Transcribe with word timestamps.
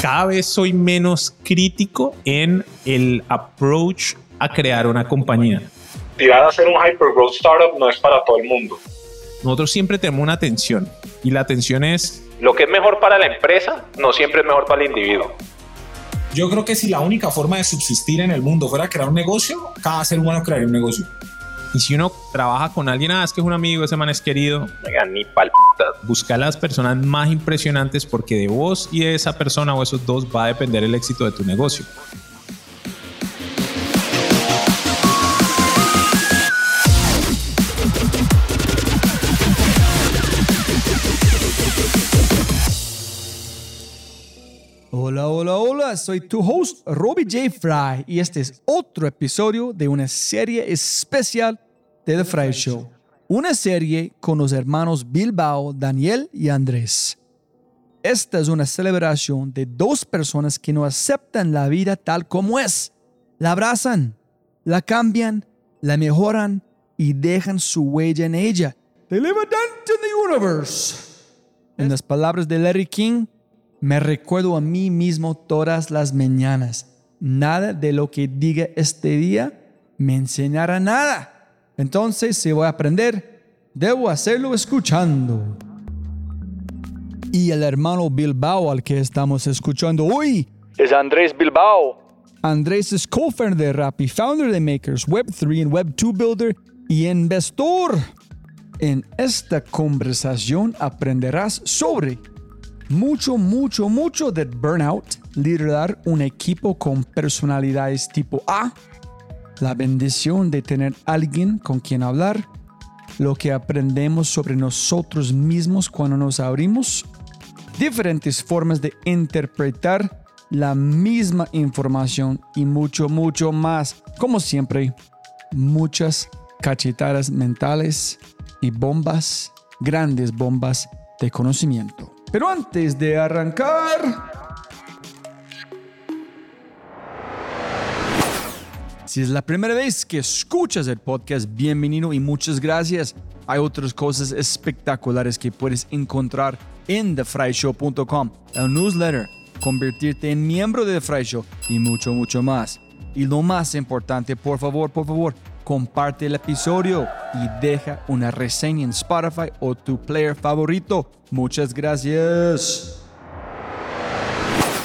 Cada 0.00 0.26
vez 0.26 0.46
soy 0.46 0.72
menos 0.72 1.34
crítico 1.44 2.14
en 2.24 2.64
el 2.84 3.22
approach 3.28 4.14
a 4.38 4.48
crear 4.48 4.86
una 4.86 5.06
compañía. 5.06 5.62
Tirar 6.16 6.44
a 6.44 6.48
hacer 6.48 6.66
un 6.66 6.74
hypergrowth 6.74 7.34
startup 7.34 7.78
no 7.78 7.88
es 7.88 7.98
para 7.98 8.22
todo 8.24 8.38
el 8.38 8.44
mundo. 8.44 8.78
Nosotros 9.44 9.70
siempre 9.70 9.98
tenemos 9.98 10.22
una 10.22 10.34
atención 10.34 10.88
y 11.22 11.30
la 11.30 11.40
atención 11.40 11.84
es... 11.84 12.28
Lo 12.40 12.54
que 12.54 12.64
es 12.64 12.68
mejor 12.68 12.98
para 13.00 13.18
la 13.18 13.26
empresa 13.26 13.84
no 13.98 14.12
siempre 14.12 14.40
es 14.40 14.46
mejor 14.46 14.64
para 14.64 14.82
el 14.82 14.88
individuo. 14.88 15.32
Yo 16.34 16.48
creo 16.48 16.64
que 16.64 16.74
si 16.74 16.88
la 16.88 17.00
única 17.00 17.30
forma 17.30 17.58
de 17.58 17.64
subsistir 17.64 18.20
en 18.20 18.30
el 18.30 18.40
mundo 18.40 18.68
fuera 18.68 18.88
crear 18.88 19.08
un 19.08 19.14
negocio, 19.14 19.72
cada 19.82 20.04
ser 20.04 20.18
humano 20.18 20.42
crearía 20.42 20.66
un 20.66 20.72
negocio. 20.72 21.04
Y 21.74 21.80
si 21.80 21.94
uno 21.94 22.12
trabaja 22.32 22.72
con 22.72 22.88
alguien, 22.88 23.10
ah, 23.12 23.24
es 23.24 23.32
que 23.32 23.40
es 23.40 23.46
un 23.46 23.52
amigo, 23.52 23.84
ese 23.84 23.96
man 23.96 24.08
es 24.08 24.20
querido. 24.20 24.68
Ni 25.10 25.24
Busca 26.02 26.34
a 26.34 26.38
las 26.38 26.56
personas 26.56 26.96
más 26.96 27.30
impresionantes 27.30 28.04
porque 28.04 28.36
de 28.36 28.48
vos 28.48 28.88
y 28.92 29.00
de 29.00 29.14
esa 29.14 29.36
persona 29.38 29.74
o 29.74 29.82
esos 29.82 30.04
dos 30.04 30.26
va 30.26 30.44
a 30.44 30.46
depender 30.48 30.84
el 30.84 30.94
éxito 30.94 31.24
de 31.24 31.32
tu 31.32 31.44
negocio. 31.44 31.84
Soy 45.96 46.20
tu 46.20 46.40
host 46.40 46.86
Robbie 46.86 47.24
J. 47.24 47.50
Fry 47.50 48.04
y 48.06 48.20
este 48.20 48.40
es 48.40 48.62
otro 48.64 49.06
episodio 49.06 49.72
de 49.72 49.88
una 49.88 50.08
serie 50.08 50.70
especial 50.72 51.60
de 52.06 52.16
The 52.16 52.24
Fry 52.24 52.50
Show. 52.50 52.88
Una 53.28 53.54
serie 53.54 54.12
con 54.20 54.38
los 54.38 54.52
hermanos 54.52 55.10
Bilbao, 55.10 55.72
Daniel 55.72 56.28
y 56.32 56.48
Andrés. 56.48 57.18
Esta 58.02 58.40
es 58.40 58.48
una 58.48 58.66
celebración 58.66 59.52
de 59.52 59.66
dos 59.66 60.04
personas 60.04 60.58
que 60.58 60.72
no 60.72 60.84
aceptan 60.84 61.52
la 61.52 61.68
vida 61.68 61.96
tal 61.96 62.26
como 62.26 62.58
es. 62.58 62.92
La 63.38 63.52
abrazan, 63.52 64.16
la 64.64 64.82
cambian, 64.82 65.46
la 65.80 65.96
mejoran 65.96 66.62
y 66.96 67.12
dejan 67.12 67.58
su 67.58 67.82
huella 67.82 68.26
en 68.26 68.34
ella. 68.34 68.76
En 71.78 71.88
las 71.88 72.02
palabras 72.02 72.48
de 72.48 72.58
Larry 72.58 72.86
King, 72.86 73.26
me 73.82 73.98
recuerdo 73.98 74.56
a 74.56 74.60
mí 74.60 74.90
mismo 74.90 75.34
todas 75.34 75.90
las 75.90 76.14
mañanas. 76.14 76.86
Nada 77.18 77.72
de 77.72 77.92
lo 77.92 78.12
que 78.12 78.28
diga 78.28 78.68
este 78.76 79.16
día 79.16 79.52
me 79.98 80.14
enseñará 80.14 80.78
nada. 80.78 81.50
Entonces, 81.76 82.38
si 82.38 82.52
voy 82.52 82.66
a 82.66 82.68
aprender, 82.68 83.42
debo 83.74 84.08
hacerlo 84.08 84.54
escuchando. 84.54 85.58
Y 87.32 87.50
el 87.50 87.64
hermano 87.64 88.08
Bilbao 88.08 88.70
al 88.70 88.84
que 88.84 89.00
estamos 89.00 89.48
escuchando 89.48 90.04
hoy 90.04 90.48
es 90.78 90.92
Andrés 90.92 91.36
Bilbao. 91.36 91.98
Andrés 92.40 92.92
es 92.92 93.04
co-founder 93.08 93.56
de 93.56 93.72
Rappi, 93.72 94.06
founder 94.06 94.52
de 94.52 94.60
Makers, 94.60 95.08
Web3 95.08 95.56
y 95.56 95.64
Web2 95.64 96.16
Builder 96.16 96.56
y 96.88 97.08
investor. 97.08 97.96
En 98.78 99.04
esta 99.18 99.60
conversación 99.60 100.76
aprenderás 100.78 101.62
sobre 101.64 102.18
mucho, 102.92 103.38
mucho, 103.38 103.88
mucho 103.88 104.30
de 104.30 104.44
burnout, 104.44 105.04
liderar 105.34 106.00
un 106.04 106.20
equipo 106.20 106.78
con 106.78 107.04
personalidades 107.04 108.08
tipo 108.08 108.42
A, 108.46 108.72
la 109.60 109.74
bendición 109.74 110.50
de 110.50 110.62
tener 110.62 110.94
alguien 111.06 111.58
con 111.58 111.80
quien 111.80 112.02
hablar, 112.02 112.46
lo 113.18 113.34
que 113.34 113.52
aprendemos 113.52 114.28
sobre 114.28 114.56
nosotros 114.56 115.32
mismos 115.32 115.88
cuando 115.88 116.16
nos 116.16 116.38
abrimos, 116.38 117.04
diferentes 117.78 118.42
formas 118.42 118.80
de 118.80 118.92
interpretar 119.04 120.24
la 120.50 120.74
misma 120.74 121.48
información 121.52 122.40
y 122.54 122.66
mucho, 122.66 123.08
mucho 123.08 123.52
más. 123.52 123.96
Como 124.18 124.38
siempre, 124.38 124.94
muchas 125.52 126.28
cachetadas 126.60 127.30
mentales 127.30 128.18
y 128.60 128.70
bombas, 128.70 129.50
grandes 129.80 130.30
bombas 130.32 130.88
de 131.20 131.30
conocimiento. 131.30 132.11
Pero 132.32 132.48
antes 132.48 132.98
de 132.98 133.18
arrancar... 133.18 134.40
Si 139.04 139.20
es 139.20 139.28
la 139.28 139.42
primera 139.42 139.74
vez 139.74 140.06
que 140.06 140.16
escuchas 140.16 140.86
el 140.86 140.96
podcast, 140.96 141.46
bienvenido 141.52 142.14
y 142.14 142.20
muchas 142.20 142.58
gracias. 142.58 143.14
Hay 143.46 143.58
otras 143.58 143.92
cosas 143.92 144.32
espectaculares 144.32 145.38
que 145.38 145.52
puedes 145.52 145.86
encontrar 145.90 146.58
en 146.88 147.14
thefryshow.com, 147.14 148.30
el 148.54 148.72
newsletter, 148.72 149.28
convertirte 149.60 150.30
en 150.30 150.46
miembro 150.46 150.86
de 150.86 150.94
The 150.94 151.00
Fry 151.02 151.28
y 151.68 151.78
mucho, 151.78 152.14
mucho 152.14 152.42
más. 152.42 152.80
Y 153.14 153.26
lo 153.26 153.42
más 153.42 153.74
importante, 153.74 154.34
por 154.34 154.58
favor, 154.58 154.88
por 154.88 155.06
favor, 155.06 155.34
comparte 155.64 156.26
el 156.26 156.34
episodio 156.34 157.08
y 157.34 157.60
deja 157.60 158.04
una 158.08 158.30
reseña 158.30 158.84
en 158.84 158.90
Spotify 158.90 159.50
o 159.60 159.74
tu 159.74 159.98
player 159.98 160.34
favorito. 160.34 161.10
Muchas 161.30 161.72
gracias. 161.72 163.02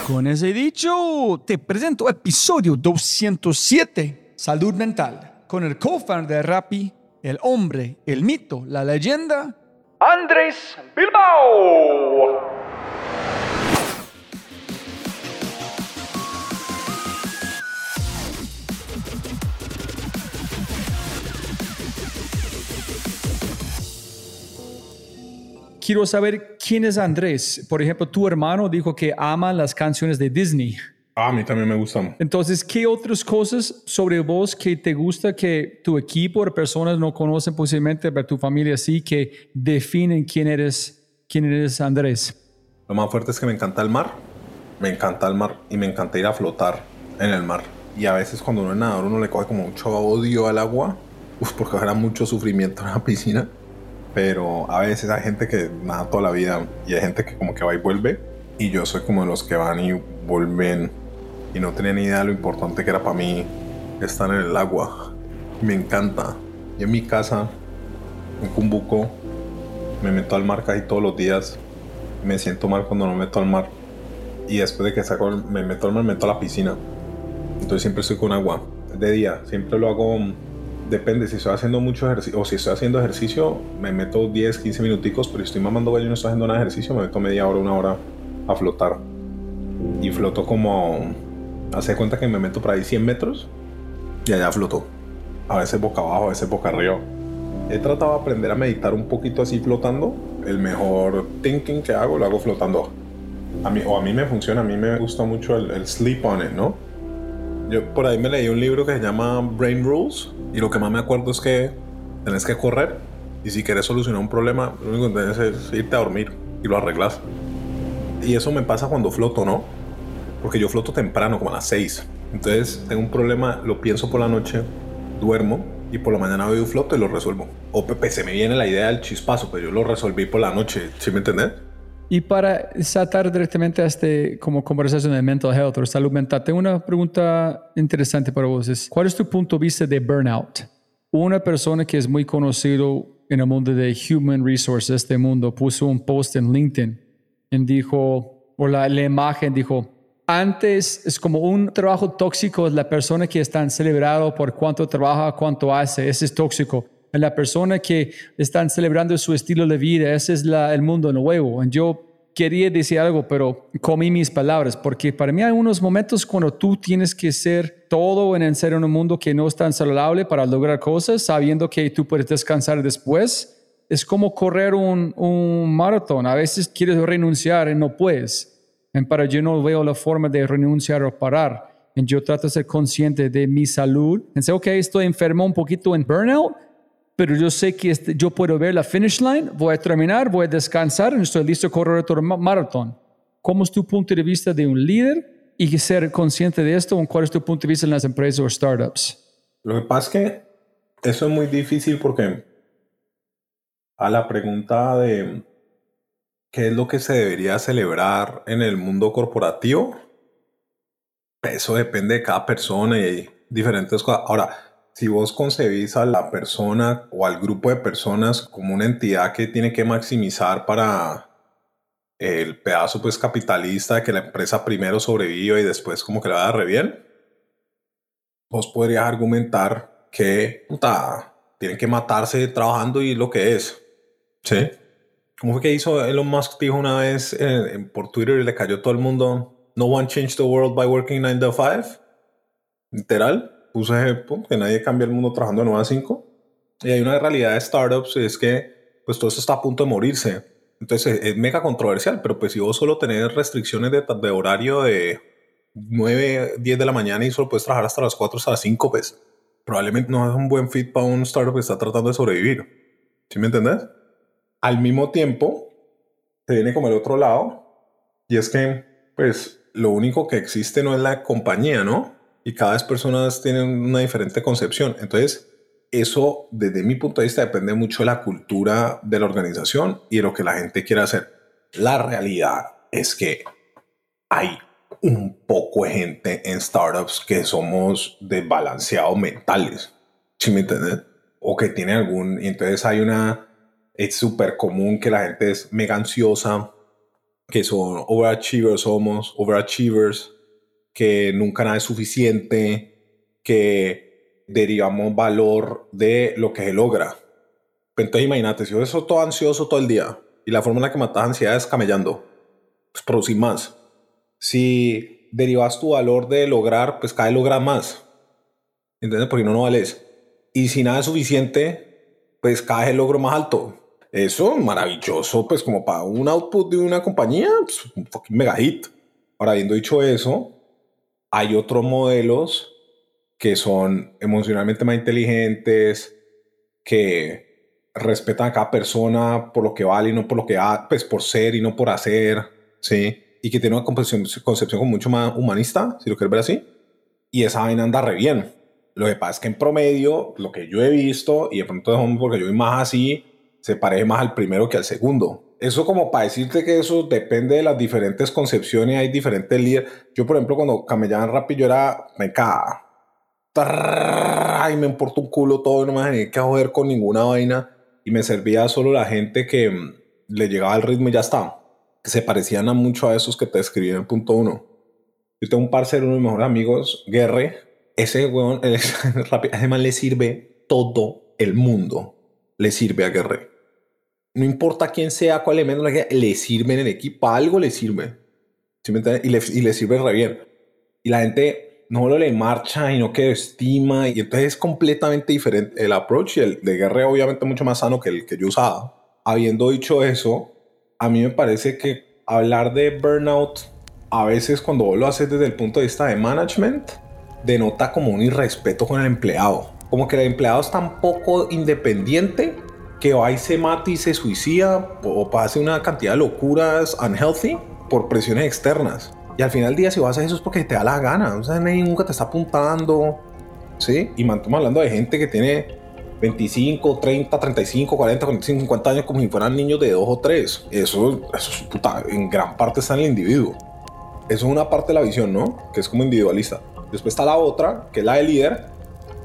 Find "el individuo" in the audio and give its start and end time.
433.02-433.56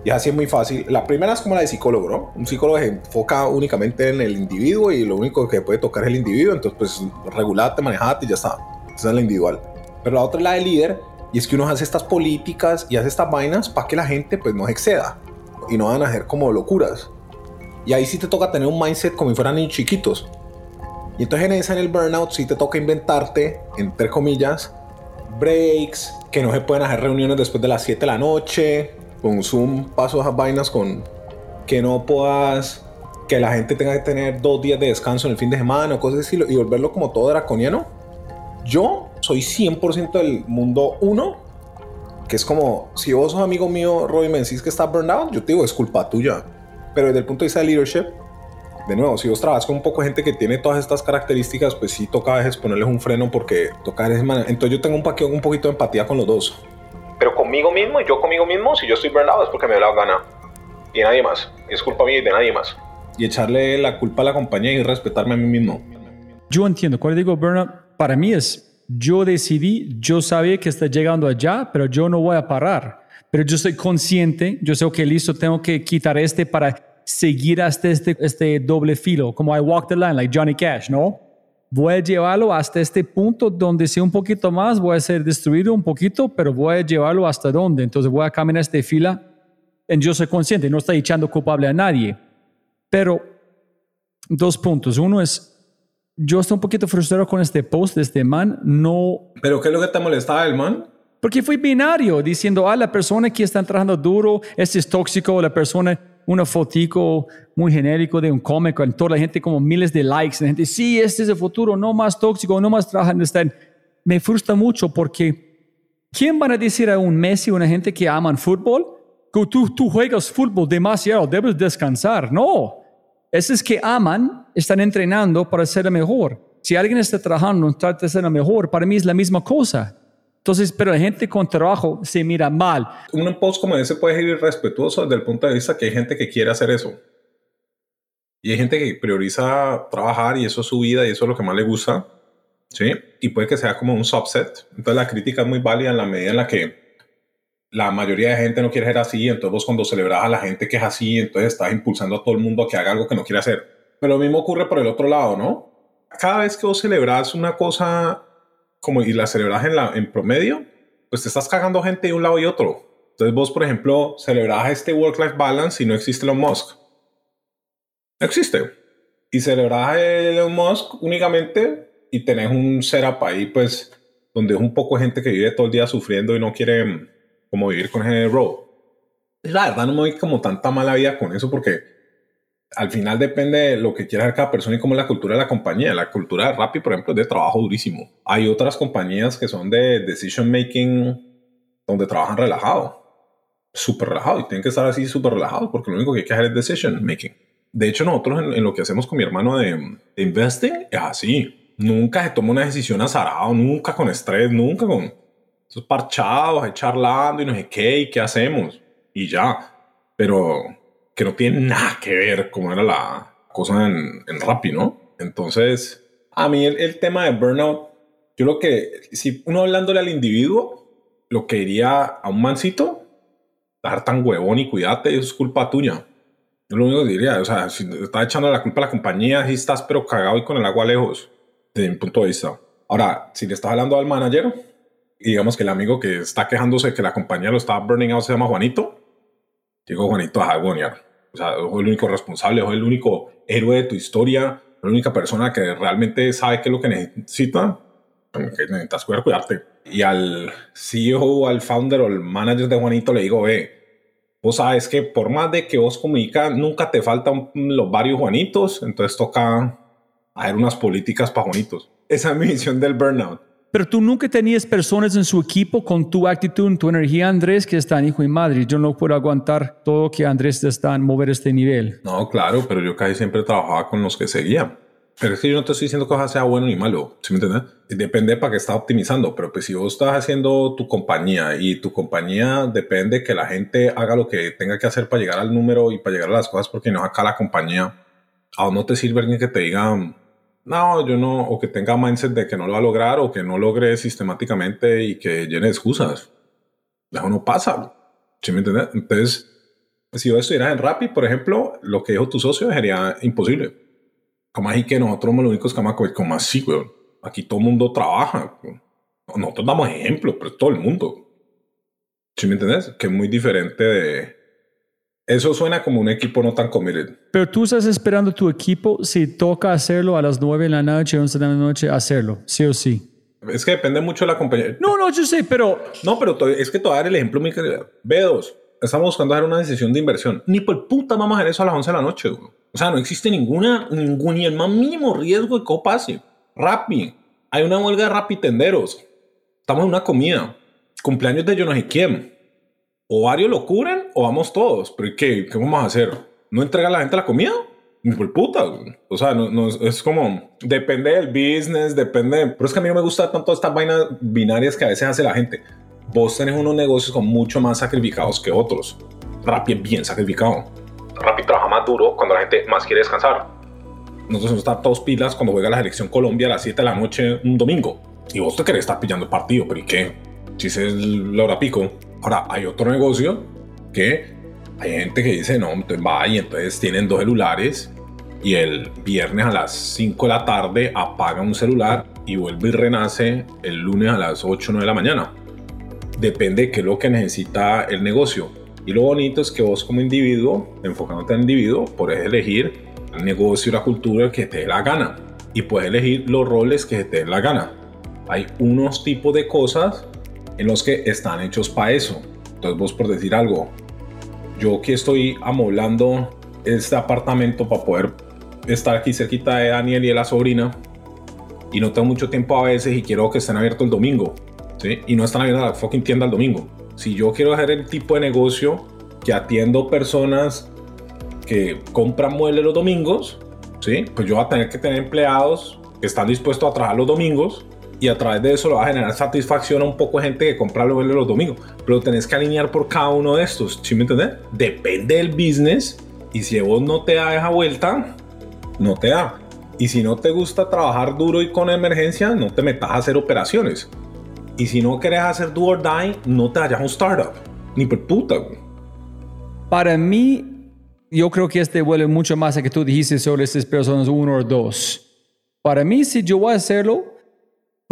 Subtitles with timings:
[0.05, 0.85] Y así es muy fácil.
[0.89, 2.33] La primera es como la de psicólogo, ¿no?
[2.35, 6.09] Un psicólogo se enfoca únicamente en el individuo y lo único que puede tocar es
[6.09, 6.55] el individuo.
[6.55, 7.03] Entonces, pues,
[7.35, 8.59] regulate, manejate y ya está.
[8.95, 9.61] Esa es la individual.
[10.03, 11.01] Pero la otra es la de líder.
[11.33, 14.39] Y es que uno hace estas políticas y hace estas vainas para que la gente,
[14.39, 15.19] pues, no exceda
[15.71, 17.09] y no van a hacer como locuras.
[17.87, 20.29] Y ahí sí te toca tener un mindset como si fueran niños chiquitos.
[21.19, 24.75] Y entonces en esa, en el burnout, sí te toca inventarte, entre comillas,
[25.39, 29.43] breaks, que no se pueden hacer reuniones después de las 7 de la noche, con
[29.43, 31.03] Zoom, paso esas vainas con
[31.67, 32.85] que no puedas,
[33.29, 35.95] que la gente tenga que tener dos días de descanso en el fin de semana
[35.95, 37.87] o cosas así, y volverlo como todo draconiano.
[38.65, 41.53] Yo soy 100% del mundo 1
[42.33, 45.43] que es como, si vos sos amigo mío, Roy, me decís que está burnout, yo
[45.43, 46.43] te digo, es culpa tuya.
[46.95, 48.07] Pero desde el punto de vista de leadership,
[48.89, 51.75] de nuevo, si vos trabajas con un poco de gente que tiene todas estas características,
[51.75, 55.31] pues sí toca a veces ponerles un freno porque toca ese Entonces yo tengo un,
[55.31, 56.59] un poquito de empatía con los dos.
[57.23, 59.81] Pero conmigo mismo y yo conmigo mismo, si yo estoy burnout es porque me da
[59.83, 60.25] la gana.
[60.93, 61.53] Y de nadie más.
[61.69, 62.77] es culpa mía y de nadie más.
[63.17, 65.81] Y echarle la culpa a la compañía y respetarme a mí mismo.
[66.51, 66.99] Yo entiendo.
[66.99, 71.87] Cuando digo burnout, para mí es yo decidí, yo sabía que está llegando allá, pero
[71.87, 73.07] yo no voy a parar.
[73.31, 76.75] Pero yo soy consciente, yo sé que listo, tengo que quitar este para
[77.05, 81.21] seguir hasta este, este doble filo, como I walk the line, like Johnny Cash, ¿no?
[81.75, 85.73] Voy a llevarlo hasta este punto donde sea un poquito más, voy a ser destruido
[85.73, 87.83] un poquito, pero voy a llevarlo hasta donde.
[87.83, 89.23] Entonces voy a caminar esta fila.
[89.89, 92.15] Y yo soy consciente, no estoy echando culpable a nadie.
[92.91, 93.23] Pero
[94.29, 94.99] dos puntos.
[94.99, 95.51] Uno es,
[96.15, 98.61] yo estoy un poquito frustrado con este post de este man.
[98.63, 99.33] No.
[99.41, 100.87] ¿Pero qué es lo que te molestaba el man?
[101.21, 105.55] Porque fue binario, diciendo, ah, la persona que está trabajando duro, este es tóxico, la
[105.55, 107.27] persona, una fotico
[107.57, 110.67] muy genérico de un cómico, en toda la gente como miles de likes, la gente,
[110.67, 113.25] sí, este es el futuro, no más tóxico, no más trabajando.
[114.05, 115.79] Me frustra mucho porque,
[116.11, 118.87] ¿quién van a decir a un Messi, una gente que aman fútbol,
[119.33, 122.33] que tú, tú juegas fútbol demasiado, debes descansar?
[122.33, 122.75] No,
[123.31, 126.39] esos que aman están entrenando para ser mejor.
[126.63, 129.99] Si alguien está trabajando, trata de ser mejor, para mí es la misma cosa.
[130.43, 132.85] Entonces, pero la gente con trabajo se mira mal.
[133.13, 136.17] Un post como ese puede ser irrespetuoso desde el punto de vista que hay gente
[136.17, 137.01] que quiere hacer eso.
[138.43, 141.37] Y hay gente que prioriza trabajar y eso es su vida y eso es lo
[141.37, 142.09] que más le gusta.
[142.71, 142.93] ¿Sí?
[143.21, 144.67] Y puede que sea como un subset.
[144.77, 146.97] Entonces la crítica es muy válida en la medida en la que
[147.71, 150.67] la mayoría de gente no quiere ser así, entonces vos cuando celebras a la gente
[150.67, 153.15] que es así, entonces estás impulsando a todo el mundo a que haga algo que
[153.15, 153.97] no quiere hacer.
[154.01, 155.71] Pero lo mismo ocurre por el otro lado, ¿no?
[156.19, 158.25] Cada vez que vos celebras una cosa
[158.83, 160.65] como y la celebras en, la, en promedio,
[161.09, 163.07] pues te estás cagando gente de un lado y otro.
[163.13, 166.77] Entonces vos, por ejemplo, celebras este work-life balance y no existe Elon Musk.
[168.21, 168.73] No existe.
[169.31, 173.93] Y celebras Elon Musk únicamente y tenés un setup ahí, pues,
[174.35, 177.09] donde es un poco gente que vive todo el día sufriendo y no quiere
[177.51, 178.65] como vivir con ese rol.
[179.43, 181.85] La verdad no me voy como tanta mala vida con eso porque
[182.77, 185.41] al final depende de lo que quiera cada persona y cómo es la cultura de
[185.41, 185.95] la compañía.
[185.95, 188.11] La cultura de Rappi, por ejemplo, es de trabajo durísimo.
[188.25, 191.33] Hay otras compañías que son de decision making
[191.87, 193.03] donde trabajan relajado,
[193.73, 196.33] súper relajado y tienen que estar así súper relajados porque lo único que hay que
[196.33, 197.35] hacer es decision making.
[197.73, 201.75] De hecho, nosotros en, lo que hacemos con mi hermano de, de investing es así.
[201.79, 205.13] Nunca se toma una decisión azarada, nunca con estrés, nunca con
[205.69, 208.81] esos parchados, charlando y no sé qué, y qué hacemos,
[209.15, 209.75] y ya.
[210.17, 210.65] Pero
[211.15, 215.15] que no tiene nada que ver como era la cosa en, en Rappi, ¿no?
[215.19, 216.05] Entonces,
[216.35, 217.91] a mí el, tema de burnout,
[218.37, 220.89] yo lo que, si uno hablándole al individuo,
[221.29, 223.07] lo que diría a un mancito,
[223.83, 226.07] dar tan huevón y cuídate, eso es culpa tuya.
[226.69, 229.47] Es lo único que diría, o sea, si estás echando la culpa a la compañía,
[229.47, 231.31] si estás pero cagado y con el agua lejos,
[231.75, 232.59] desde mi punto de vista.
[232.89, 234.53] Ahora, si le estás hablando al manager,
[235.19, 238.11] y digamos que el amigo que está quejándose de que la compañía lo está burning
[238.11, 239.02] out se llama Juanito,
[239.87, 240.97] digo Juanito a agonia.
[241.33, 245.13] O sea, es el único responsable, es el único héroe de tu historia, la única
[245.13, 247.79] persona que realmente sabe qué es lo que necesita,
[248.33, 249.63] que necesitas cuidar, cuidarte.
[249.87, 253.83] Y al CEO, al founder o al manager de Juanito le digo, ve,
[254.43, 258.83] vos sabes que por más de que vos comunicas, nunca te faltan los varios Juanitos,
[258.83, 259.79] entonces toca
[260.35, 261.91] hacer unas políticas para Juanitos.
[262.09, 263.41] Esa es mi visión del burnout.
[263.73, 267.79] Pero tú nunca tenías personas en su equipo con tu actitud, tu energía, Andrés, que
[267.79, 268.67] están hijo y madre.
[268.67, 271.99] Yo no puedo aguantar todo que Andrés está en mover este nivel.
[272.05, 274.79] No, claro, pero yo casi siempre trabajaba con los que seguían.
[275.19, 277.33] Pero es que yo no te estoy diciendo que ojalá sea bueno ni malo, ¿sí
[277.33, 277.73] me entiendes?
[277.89, 281.95] Depende para qué está optimizando, pero pues si vos estás haciendo tu compañía y tu
[281.95, 285.93] compañía depende que la gente haga lo que tenga que hacer para llegar al número
[285.93, 287.95] y para llegar a las cosas, porque no acá la compañía,
[288.57, 289.95] a no te sirve alguien que te diga,
[290.65, 293.33] no, yo no, o que tenga mindset de que no lo va a lograr o
[293.33, 296.33] que no logre sistemáticamente y que llene excusas.
[297.11, 297.93] Eso no pasa,
[298.41, 298.89] ¿sí me entiendes?
[298.95, 299.49] Entonces,
[300.13, 303.83] si yo estuviera en Rappi, por ejemplo, lo que dijo tu socio sería imposible
[304.53, 306.83] como así que nosotros somos los únicos que vamos a como así, güey.
[307.23, 308.59] Aquí todo el mundo trabaja.
[309.35, 311.27] Nosotros damos ejemplos, pero todo el mundo.
[312.37, 312.95] ¿Sí me entiendes?
[312.99, 314.42] Que es muy diferente de...
[315.27, 317.11] Eso suena como un equipo no tan committed.
[317.31, 321.19] Pero tú estás esperando tu equipo, si toca hacerlo a las 9 de la noche,
[321.19, 323.09] 11 de la noche, hacerlo, sí o sí.
[323.49, 324.77] Es que depende mucho de la compañía.
[324.81, 325.83] No, no, yo sé, pero...
[326.03, 329.45] No, pero es que te voy a dar el ejemplo, mi B2, estamos buscando hacer
[329.45, 330.43] una decisión de inversión.
[330.47, 332.51] Ni por puta vamos a hacer eso a las 11 de la noche, güey.
[332.75, 336.21] O sea, no existe ninguna, ningún, ni el más mínimo riesgo de que pase.
[336.57, 337.15] Rappi.
[337.51, 338.99] Hay una huelga de Rappi tenderos.
[339.61, 340.57] Estamos en una comida.
[341.03, 342.32] Cumpleaños de yo no sé quién.
[343.15, 344.91] O varios lo cubren o vamos todos.
[344.91, 346.17] Pero ¿qué, qué vamos a hacer?
[346.51, 347.53] ¿No entrega a la gente la comida?
[348.03, 348.65] Ni por puta.
[349.11, 352.47] O sea, no, no, es como, depende del business, depende.
[352.47, 355.07] Pero es que a mí no me gusta tanto estas vainas binarias que a veces
[355.07, 355.63] hace la gente.
[356.15, 358.97] Vos tenés unos negocios con mucho más sacrificados que otros.
[359.45, 360.65] Rappi es bien sacrificado.
[361.17, 363.47] Rappi trabaja más duro cuando la gente más quiere descansar.
[364.31, 367.41] Nosotros estamos todos pilas cuando juega la selección Colombia a las 7 de la noche
[367.45, 368.01] un domingo.
[368.33, 370.15] Y vos te querés estar pillando el partido, pero ¿y qué?
[370.57, 371.91] Si es la hora pico.
[372.23, 373.43] Ahora, hay otro negocio
[373.93, 374.35] que
[374.79, 377.93] hay gente que dice, no, entonces va y entonces tienen dos celulares
[378.43, 382.73] y el viernes a las 5 de la tarde apaga un celular y vuelve y
[382.73, 385.33] renace el lunes a las 8 o 9 de la mañana.
[386.19, 389.85] Depende de qué es lo que necesita el negocio y lo bonito es que vos
[389.85, 392.73] como individuo, enfocándote en individuo, puedes elegir
[393.17, 395.17] el negocio y la cultura que te dé la gana.
[395.55, 397.73] Y puedes elegir los roles que te dé la gana.
[398.29, 400.05] Hay unos tipos de cosas
[400.63, 402.21] en los que están hechos para eso.
[402.55, 403.71] Entonces vos por decir algo,
[404.59, 406.31] yo que estoy amoblando
[406.65, 408.13] este apartamento para poder
[408.67, 410.71] estar aquí cerquita de Daniel y de la sobrina
[411.73, 414.35] y no tengo mucho tiempo a veces y quiero que estén abiertos el domingo,
[414.79, 415.01] ¿sí?
[415.07, 418.15] Y no están abiertos la fucking tienda el domingo si yo quiero hacer el tipo
[418.15, 418.85] de negocio
[419.25, 420.71] que atiendo personas
[421.47, 423.39] que compran muebles los domingos,
[423.81, 424.05] ¿sí?
[424.15, 427.67] pues yo voy a tener que tener empleados que están dispuestos a trabajar los domingos
[428.03, 430.47] y a través de eso lo va a generar satisfacción a un poco de gente
[430.47, 431.59] que compra los muebles los domingos.
[431.87, 434.39] Pero tenés que alinear por cada uno de estos, ¿sí me entiendes?
[434.51, 435.99] Depende del business
[436.33, 438.17] y si vos no te da esa vuelta,
[438.81, 439.39] no te da.
[439.79, 443.17] Y si no te gusta trabajar duro y con emergencia, no te metas a hacer
[443.17, 443.89] operaciones.
[444.59, 447.35] Y si no quieres hacer do or die, no te vayas a un startup.
[447.77, 448.35] Ni por puta,
[449.71, 450.73] Para mí,
[451.09, 454.39] yo creo que este vuelve mucho más a que tú dijiste sobre estas personas uno
[454.39, 455.09] o dos.
[455.63, 457.12] Para mí, si yo voy a hacerlo,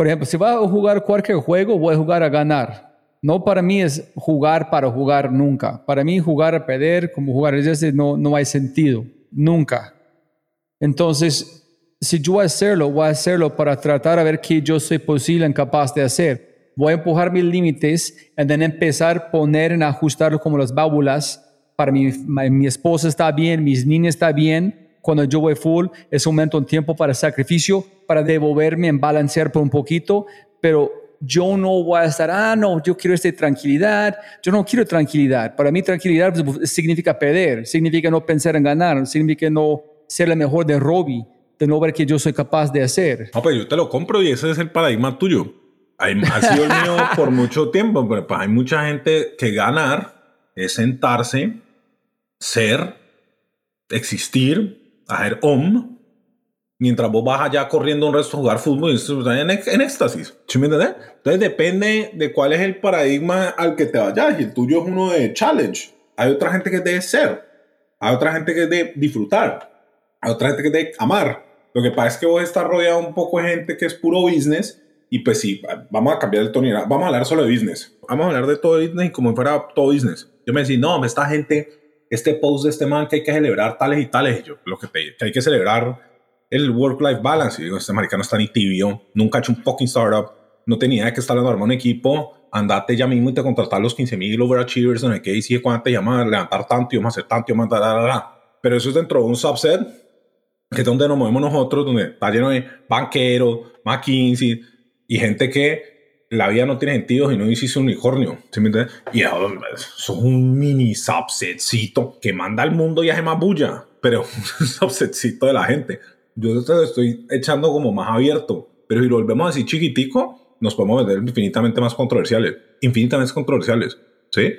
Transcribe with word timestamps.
por 0.00 0.06
ejemplo, 0.06 0.24
si 0.24 0.38
voy 0.38 0.48
a 0.48 0.56
jugar 0.56 1.04
cualquier 1.04 1.36
juego, 1.36 1.78
voy 1.78 1.94
a 1.94 1.98
jugar 1.98 2.22
a 2.22 2.30
ganar. 2.30 2.90
No 3.20 3.44
para 3.44 3.60
mí 3.60 3.82
es 3.82 4.10
jugar 4.14 4.70
para 4.70 4.90
jugar 4.90 5.30
nunca. 5.30 5.84
Para 5.84 6.02
mí 6.02 6.18
jugar 6.18 6.54
a 6.54 6.64
perder, 6.64 7.12
como 7.12 7.34
jugar 7.34 7.54
ese, 7.54 7.92
no, 7.92 8.16
no 8.16 8.34
hay 8.34 8.46
sentido. 8.46 9.04
Nunca. 9.30 9.92
Entonces, 10.80 11.68
si 12.00 12.18
yo 12.18 12.32
voy 12.32 12.44
a 12.44 12.46
hacerlo, 12.46 12.90
voy 12.90 13.08
a 13.08 13.10
hacerlo 13.10 13.54
para 13.54 13.76
tratar 13.76 14.18
a 14.18 14.22
ver 14.22 14.40
qué 14.40 14.62
yo 14.62 14.80
soy 14.80 14.96
posible 14.96 15.46
y 15.46 15.52
capaz 15.52 15.92
de 15.92 16.00
hacer 16.00 16.72
voy 16.76 16.92
a 16.92 16.96
empujar 16.96 17.30
mis 17.30 17.44
límites 17.44 18.32
y 18.38 18.46
then 18.46 18.62
empezar 18.62 19.18
a 19.18 19.30
poner 19.30 19.72
en 19.72 19.82
ajustar 19.82 20.40
como 20.40 20.56
las 20.56 20.72
válvulas 20.72 21.46
para 21.76 21.92
mi, 21.92 22.10
mi 22.10 22.66
esposa 22.66 23.06
está 23.06 23.30
bien, 23.32 23.62
mis 23.62 23.86
niños 23.86 24.14
está 24.14 24.32
bien. 24.32 24.89
Cuando 25.00 25.24
yo 25.24 25.40
voy 25.40 25.54
full, 25.54 25.86
es 26.10 26.26
un 26.26 26.34
momento, 26.34 26.58
un 26.58 26.66
tiempo 26.66 26.94
para 26.94 27.14
sacrificio, 27.14 27.84
para 28.06 28.22
devolverme 28.22 28.88
en 28.88 29.00
balancear 29.00 29.50
por 29.50 29.62
un 29.62 29.70
poquito, 29.70 30.26
pero 30.60 30.90
yo 31.20 31.56
no 31.56 31.82
voy 31.82 32.00
a 32.00 32.04
estar, 32.04 32.30
ah, 32.30 32.56
no, 32.56 32.82
yo 32.82 32.96
quiero 32.96 33.14
esta 33.14 33.30
tranquilidad, 33.32 34.16
yo 34.42 34.52
no 34.52 34.64
quiero 34.64 34.86
tranquilidad. 34.86 35.54
Para 35.54 35.70
mí 35.70 35.82
tranquilidad 35.82 36.32
pues, 36.44 36.70
significa 36.70 37.18
perder, 37.18 37.66
significa 37.66 38.10
no 38.10 38.24
pensar 38.24 38.56
en 38.56 38.62
ganar, 38.62 39.06
significa 39.06 39.48
no 39.50 39.82
ser 40.06 40.28
la 40.28 40.36
mejor 40.36 40.66
de 40.66 40.78
Robbie, 40.78 41.24
de 41.58 41.66
no 41.66 41.78
ver 41.78 41.92
que 41.92 42.06
yo 42.06 42.18
soy 42.18 42.32
capaz 42.32 42.72
de 42.72 42.82
hacer. 42.82 43.30
No, 43.34 43.42
pero 43.42 43.54
yo 43.56 43.68
te 43.68 43.76
lo 43.76 43.88
compro 43.88 44.22
y 44.22 44.30
ese 44.30 44.50
es 44.50 44.58
el 44.58 44.70
paradigma 44.70 45.18
tuyo 45.18 45.60
ha 46.00 46.40
sido 46.40 46.64
el 46.64 46.70
mío 46.82 46.96
por 47.14 47.30
mucho 47.30 47.70
tiempo, 47.70 48.08
pero 48.08 48.26
pues 48.26 48.40
hay 48.40 48.48
mucha 48.48 48.86
gente 48.86 49.34
que 49.38 49.52
ganar 49.52 50.48
es 50.56 50.74
sentarse, 50.74 51.60
ser, 52.38 52.96
existir, 53.90 54.79
hacer 55.10 55.38
om, 55.42 55.98
mientras 56.78 57.10
vos 57.10 57.24
vas 57.24 57.40
allá 57.40 57.68
corriendo 57.68 58.08
un 58.08 58.14
resto 58.14 58.36
a 58.36 58.40
jugar 58.40 58.58
fútbol 58.58 58.94
y 58.94 59.40
en, 59.40 59.50
en 59.50 59.80
éxtasis. 59.80 60.36
¿Sí 60.46 60.58
me 60.58 60.66
entiendes? 60.66 60.96
Entonces 61.16 61.40
depende 61.40 62.10
de 62.14 62.32
cuál 62.32 62.52
es 62.52 62.60
el 62.60 62.80
paradigma 62.80 63.48
al 63.50 63.76
que 63.76 63.86
te 63.86 63.98
vayas. 63.98 64.40
Y 64.40 64.44
el 64.44 64.54
tuyo 64.54 64.82
es 64.82 64.88
uno 64.88 65.10
de 65.10 65.32
challenge. 65.32 65.90
Hay 66.16 66.32
otra 66.32 66.52
gente 66.52 66.70
que 66.70 66.80
debe 66.80 67.02
ser. 67.02 67.44
Hay 67.98 68.14
otra 68.14 68.32
gente 68.32 68.54
que 68.54 68.66
debe 68.66 68.92
disfrutar. 68.96 69.70
Hay 70.20 70.32
otra 70.32 70.48
gente 70.48 70.62
que 70.62 70.70
debe 70.70 70.92
amar. 70.98 71.44
Lo 71.74 71.82
que 71.82 71.90
pasa 71.90 72.08
es 72.08 72.16
que 72.16 72.26
vos 72.26 72.42
estás 72.42 72.64
rodeado 72.64 72.98
un 72.98 73.14
poco 73.14 73.40
de 73.40 73.48
gente 73.48 73.76
que 73.76 73.86
es 73.86 73.94
puro 73.94 74.22
business 74.22 74.82
y 75.12 75.18
pues 75.20 75.40
sí, 75.40 75.60
vamos 75.90 76.14
a 76.14 76.18
cambiar 76.18 76.44
el 76.44 76.52
tono. 76.52 76.68
Vamos 76.88 77.02
a 77.02 77.06
hablar 77.06 77.26
solo 77.26 77.42
de 77.42 77.50
business. 77.50 77.98
Vamos 78.08 78.24
a 78.24 78.28
hablar 78.28 78.46
de 78.46 78.56
todo 78.56 78.80
business 78.80 79.06
y 79.06 79.10
como 79.10 79.34
fuera 79.34 79.66
todo 79.74 79.86
business. 79.86 80.30
Yo 80.46 80.54
me 80.54 80.60
decía, 80.60 80.78
no, 80.78 81.04
esta 81.04 81.26
gente, 81.26 81.68
este 82.10 82.34
post 82.34 82.64
de 82.64 82.70
este 82.70 82.86
man 82.86 83.06
que 83.08 83.16
hay 83.16 83.22
que 83.22 83.32
celebrar 83.32 83.78
tales 83.78 84.00
y 84.00 84.06
tales. 84.06 84.40
Y 84.40 84.48
yo, 84.48 84.56
lo 84.66 84.76
que, 84.76 84.88
te, 84.88 85.16
que 85.16 85.24
hay 85.24 85.32
que 85.32 85.40
celebrar 85.40 86.10
el 86.50 86.70
work-life 86.70 87.20
balance. 87.22 87.62
Y 87.62 87.66
digo, 87.66 87.78
este 87.78 87.92
maricano 87.92 88.22
está 88.22 88.36
ni 88.36 88.48
tibio, 88.48 89.02
nunca 89.14 89.38
ha 89.38 89.40
hecho 89.40 89.52
un 89.52 89.62
fucking 89.62 89.86
startup, 89.86 90.32
no 90.66 90.76
tenía 90.76 91.12
que 91.14 91.20
estar 91.20 91.38
armando 91.38 91.64
un 91.64 91.72
equipo. 91.72 92.36
Andate 92.52 92.96
ya 92.96 93.06
mismo 93.06 93.30
y 93.30 93.34
te 93.34 93.44
contratar 93.44 93.80
los 93.80 93.94
15 93.94 94.16
mil 94.16 94.42
overachievers, 94.42 95.02
sé 95.02 95.22
qué, 95.22 95.36
y 95.36 95.40
sigue 95.40 95.62
cuando 95.62 95.84
te 95.84 95.92
llama 95.92 96.22
a 96.22 96.24
levantar 96.24 96.66
tanto 96.66 96.96
y 96.96 96.98
vamos 96.98 97.16
a 97.16 97.20
hacer 97.20 97.28
tanto 97.28 97.52
y 97.52 97.56
vamos 97.56 97.72
a 97.72 98.34
Pero 98.60 98.76
eso 98.76 98.88
es 98.88 98.96
dentro 98.96 99.20
de 99.20 99.26
un 99.26 99.36
subset, 99.36 99.80
que 100.68 100.80
es 100.80 100.84
donde 100.84 101.06
nos 101.06 101.16
movemos 101.16 101.42
nosotros, 101.42 101.86
donde 101.86 102.06
está 102.06 102.28
lleno 102.28 102.50
de 102.50 102.66
banqueros, 102.88 103.60
McKinsey, 103.84 104.60
y 105.06 105.18
gente 105.18 105.48
que 105.48 105.89
la 106.30 106.48
vida 106.48 106.64
no 106.64 106.78
tiene 106.78 106.94
sentido 106.94 107.32
y 107.32 107.36
no 107.36 107.50
hiciste 107.50 107.78
un 107.78 107.86
unicornio. 107.86 108.38
¿sí 108.50 108.60
me 108.60 108.68
entiendes? 108.68 108.94
Y 109.12 109.22
eso 109.22 109.52
es 109.96 110.08
un 110.10 110.58
mini 110.58 110.94
subsetcito 110.94 112.18
que 112.20 112.32
manda 112.32 112.62
al 112.62 112.70
mundo 112.70 113.02
y 113.02 113.10
hace 113.10 113.20
más 113.20 113.38
bulla, 113.38 113.84
pero 114.00 114.22
un 114.60 114.66
subsetcito 114.66 115.46
de 115.46 115.52
la 115.52 115.64
gente. 115.64 116.00
Yo 116.36 116.64
te 116.64 116.72
lo 116.72 116.84
estoy 116.84 117.26
echando 117.30 117.70
como 117.72 117.92
más 117.92 118.10
abierto. 118.10 118.68
Pero 118.86 119.02
si 119.02 119.08
lo 119.08 119.16
volvemos 119.16 119.50
así 119.50 119.64
chiquitico, 119.64 120.56
nos 120.60 120.74
podemos 120.74 121.04
vender 121.04 121.22
infinitamente 121.28 121.80
más 121.80 121.94
controversiales. 121.94 122.56
Infinitamente 122.80 123.32
controversiales. 123.32 123.98
¿Sí? 124.30 124.54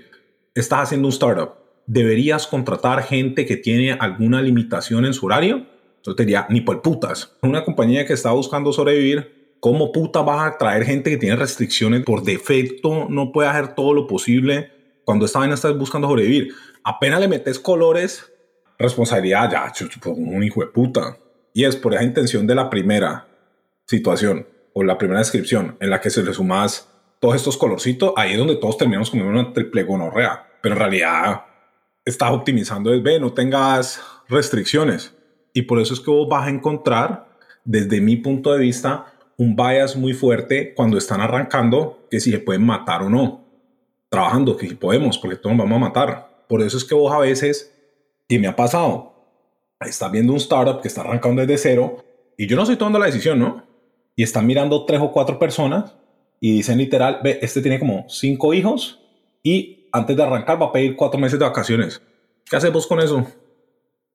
Estás 0.53 0.83
haciendo 0.83 1.07
un 1.07 1.13
startup. 1.13 1.53
¿Deberías 1.87 2.47
contratar 2.47 3.03
gente 3.03 3.45
que 3.45 3.57
tiene 3.57 3.93
alguna 3.93 4.41
limitación 4.41 5.05
en 5.05 5.13
su 5.13 5.25
horario? 5.25 5.65
Yo 6.03 6.15
te 6.15 6.23
diría, 6.23 6.47
ni 6.49 6.61
por 6.61 6.81
putas. 6.81 7.37
Una 7.41 7.63
compañía 7.63 8.05
que 8.05 8.13
está 8.13 8.31
buscando 8.31 8.73
sobrevivir, 8.73 9.40
¿cómo 9.61 9.93
puta 9.93 10.21
vas 10.21 10.51
a 10.51 10.57
traer 10.57 10.83
gente 10.83 11.09
que 11.09 11.17
tiene 11.17 11.37
restricciones 11.37 12.03
por 12.03 12.23
defecto? 12.23 13.07
No 13.09 13.31
puede 13.31 13.47
hacer 13.47 13.73
todo 13.75 13.93
lo 13.93 14.07
posible 14.07 14.71
cuando 15.05 15.25
esta 15.25 15.39
vaina 15.39 15.53
estás 15.53 15.77
buscando 15.77 16.09
sobrevivir. 16.09 16.53
Apenas 16.83 17.21
le 17.21 17.29
metes 17.29 17.59
colores, 17.59 18.29
responsabilidad, 18.77 19.49
ya, 19.49 19.71
un 20.07 20.43
hijo 20.43 20.61
de 20.61 20.67
puta. 20.67 21.17
Y 21.53 21.63
es 21.63 21.77
por 21.77 21.93
esa 21.93 22.03
intención 22.03 22.45
de 22.45 22.55
la 22.55 22.69
primera 22.69 23.27
situación 23.85 24.47
o 24.73 24.83
la 24.83 24.97
primera 24.97 25.19
descripción 25.19 25.77
en 25.79 25.89
la 25.89 26.01
que 26.01 26.09
se 26.09 26.23
le 26.23 26.33
sumas 26.33 26.89
todos 27.19 27.35
estos 27.35 27.55
colorcitos, 27.55 28.13
ahí 28.17 28.31
es 28.31 28.37
donde 28.39 28.55
todos 28.55 28.77
terminamos 28.77 29.11
con 29.11 29.21
una 29.21 29.53
triple 29.53 29.83
gonorrea. 29.83 30.47
Pero 30.61 30.73
en 30.73 30.79
realidad 30.79 31.45
estás 32.03 32.31
optimizando 32.31 32.91
es, 32.93 33.03
ve, 33.03 33.19
no 33.19 33.31
tengas 33.33 34.01
restricciones. 34.27 35.13
Y 35.53 35.63
por 35.63 35.79
eso 35.79 35.93
es 35.93 35.99
que 35.99 36.09
vos 36.09 36.27
vas 36.27 36.47
a 36.47 36.49
encontrar, 36.49 37.37
desde 37.63 38.01
mi 38.01 38.15
punto 38.17 38.53
de 38.53 38.59
vista, 38.59 39.10
un 39.41 39.55
bias 39.55 39.95
muy 39.95 40.13
fuerte 40.13 40.71
cuando 40.75 40.99
están 40.99 41.19
arrancando 41.19 42.05
que 42.11 42.19
si 42.19 42.29
se 42.29 42.37
pueden 42.37 42.63
matar 42.63 43.01
o 43.01 43.09
no. 43.09 43.43
Trabajando, 44.07 44.55
que 44.55 44.67
si 44.67 44.75
podemos, 44.75 45.17
porque 45.17 45.35
todos 45.35 45.55
nos 45.55 45.65
vamos 45.65 45.77
a 45.77 45.87
matar. 45.87 46.45
Por 46.47 46.61
eso 46.61 46.77
es 46.77 46.83
que 46.85 46.93
vos 46.93 47.11
a 47.11 47.17
veces, 47.17 47.75
y 48.27 48.37
me 48.37 48.47
ha 48.47 48.55
pasado, 48.55 49.15
estás 49.79 50.11
viendo 50.11 50.33
un 50.33 50.37
startup 50.37 50.79
que 50.79 50.87
está 50.87 51.01
arrancando 51.01 51.41
desde 51.41 51.57
cero 51.57 52.05
y 52.37 52.45
yo 52.45 52.55
no 52.55 52.61
estoy 52.61 52.75
tomando 52.75 52.99
la 52.99 53.07
decisión, 53.07 53.39
¿no? 53.39 53.63
Y 54.15 54.21
están 54.21 54.45
mirando 54.45 54.85
tres 54.85 55.01
o 55.01 55.11
cuatro 55.11 55.39
personas 55.39 55.95
y 56.39 56.57
dicen 56.57 56.77
literal, 56.77 57.21
ve, 57.23 57.39
este 57.41 57.61
tiene 57.61 57.79
como 57.79 58.05
cinco 58.09 58.53
hijos 58.53 58.99
y 59.41 59.87
antes 59.91 60.15
de 60.15 60.21
arrancar 60.21 60.61
va 60.61 60.67
a 60.67 60.71
pedir 60.71 60.95
cuatro 60.95 61.19
meses 61.19 61.39
de 61.39 61.45
vacaciones. 61.45 61.99
¿Qué 62.45 62.57
hacemos 62.57 62.85
con 62.85 62.99
eso? 62.99 63.25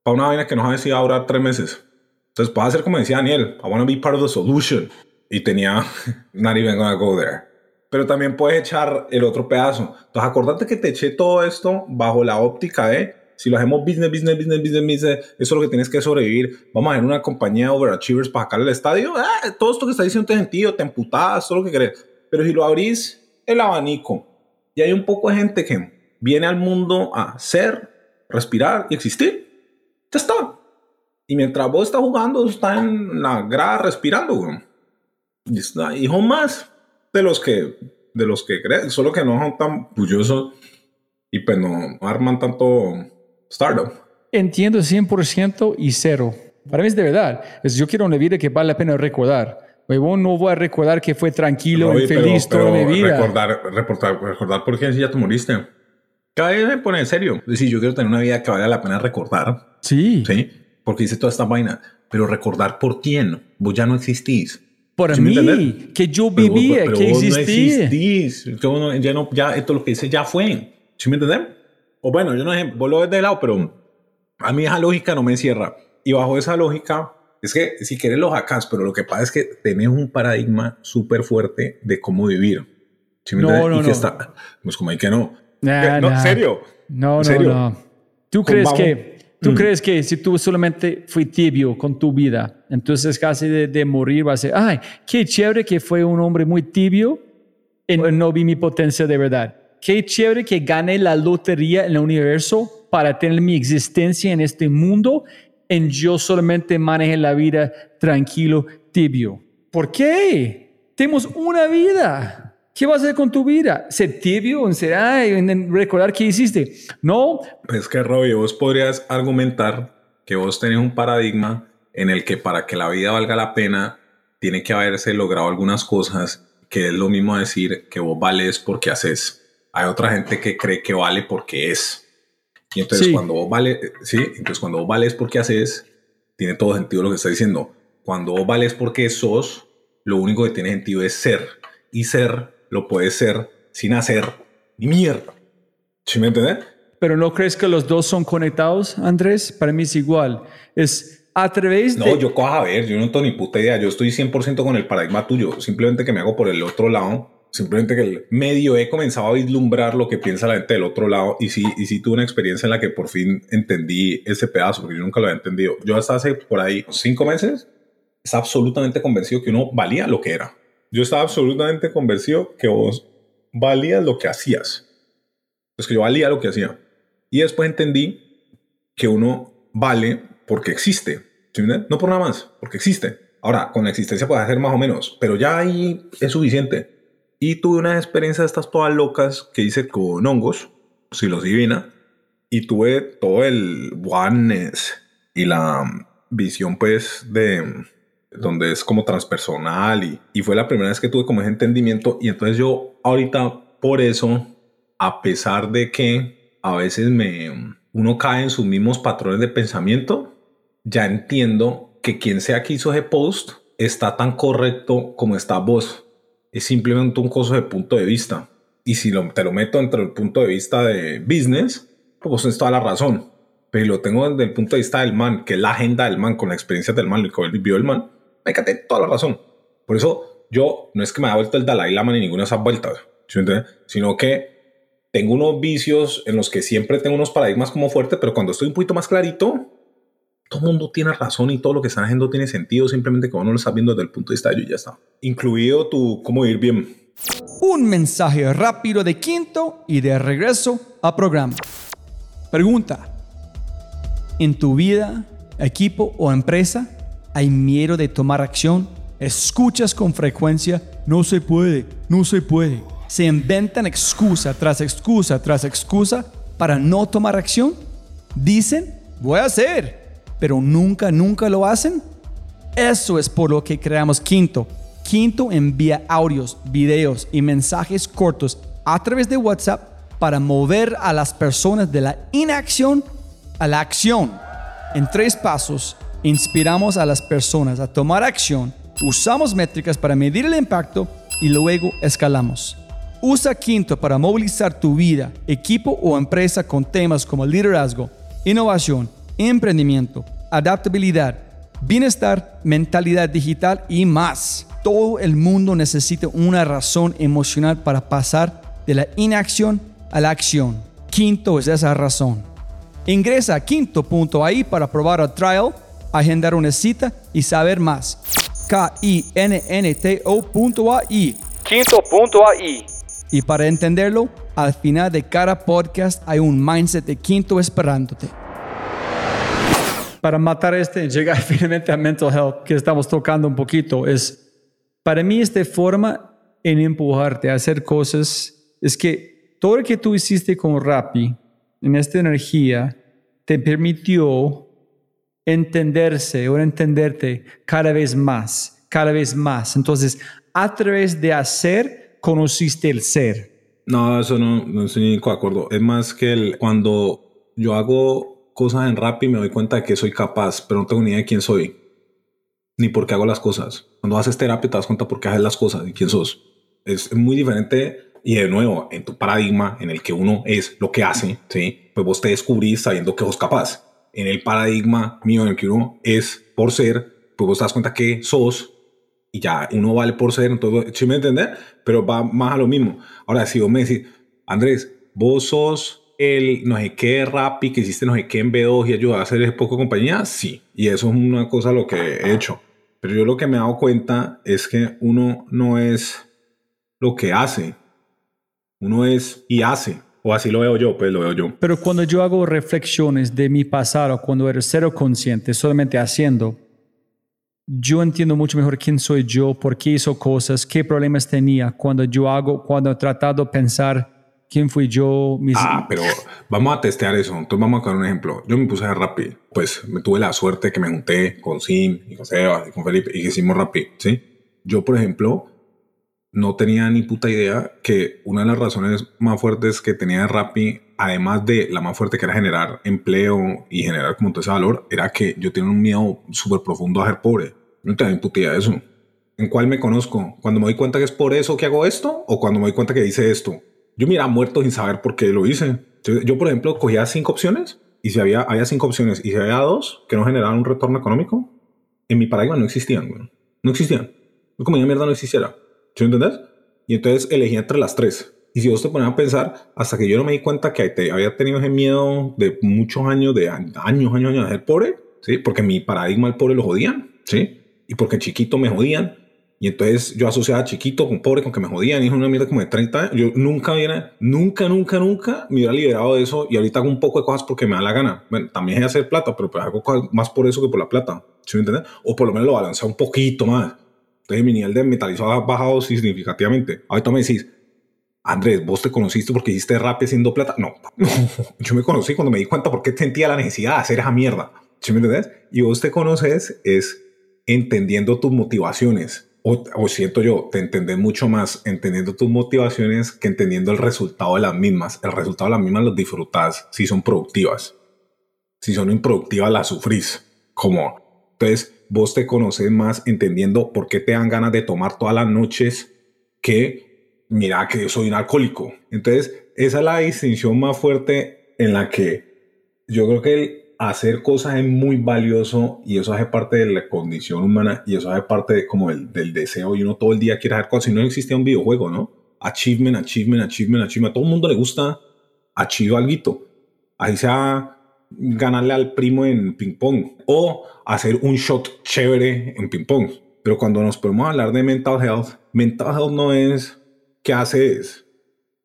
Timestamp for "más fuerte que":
431.81-432.27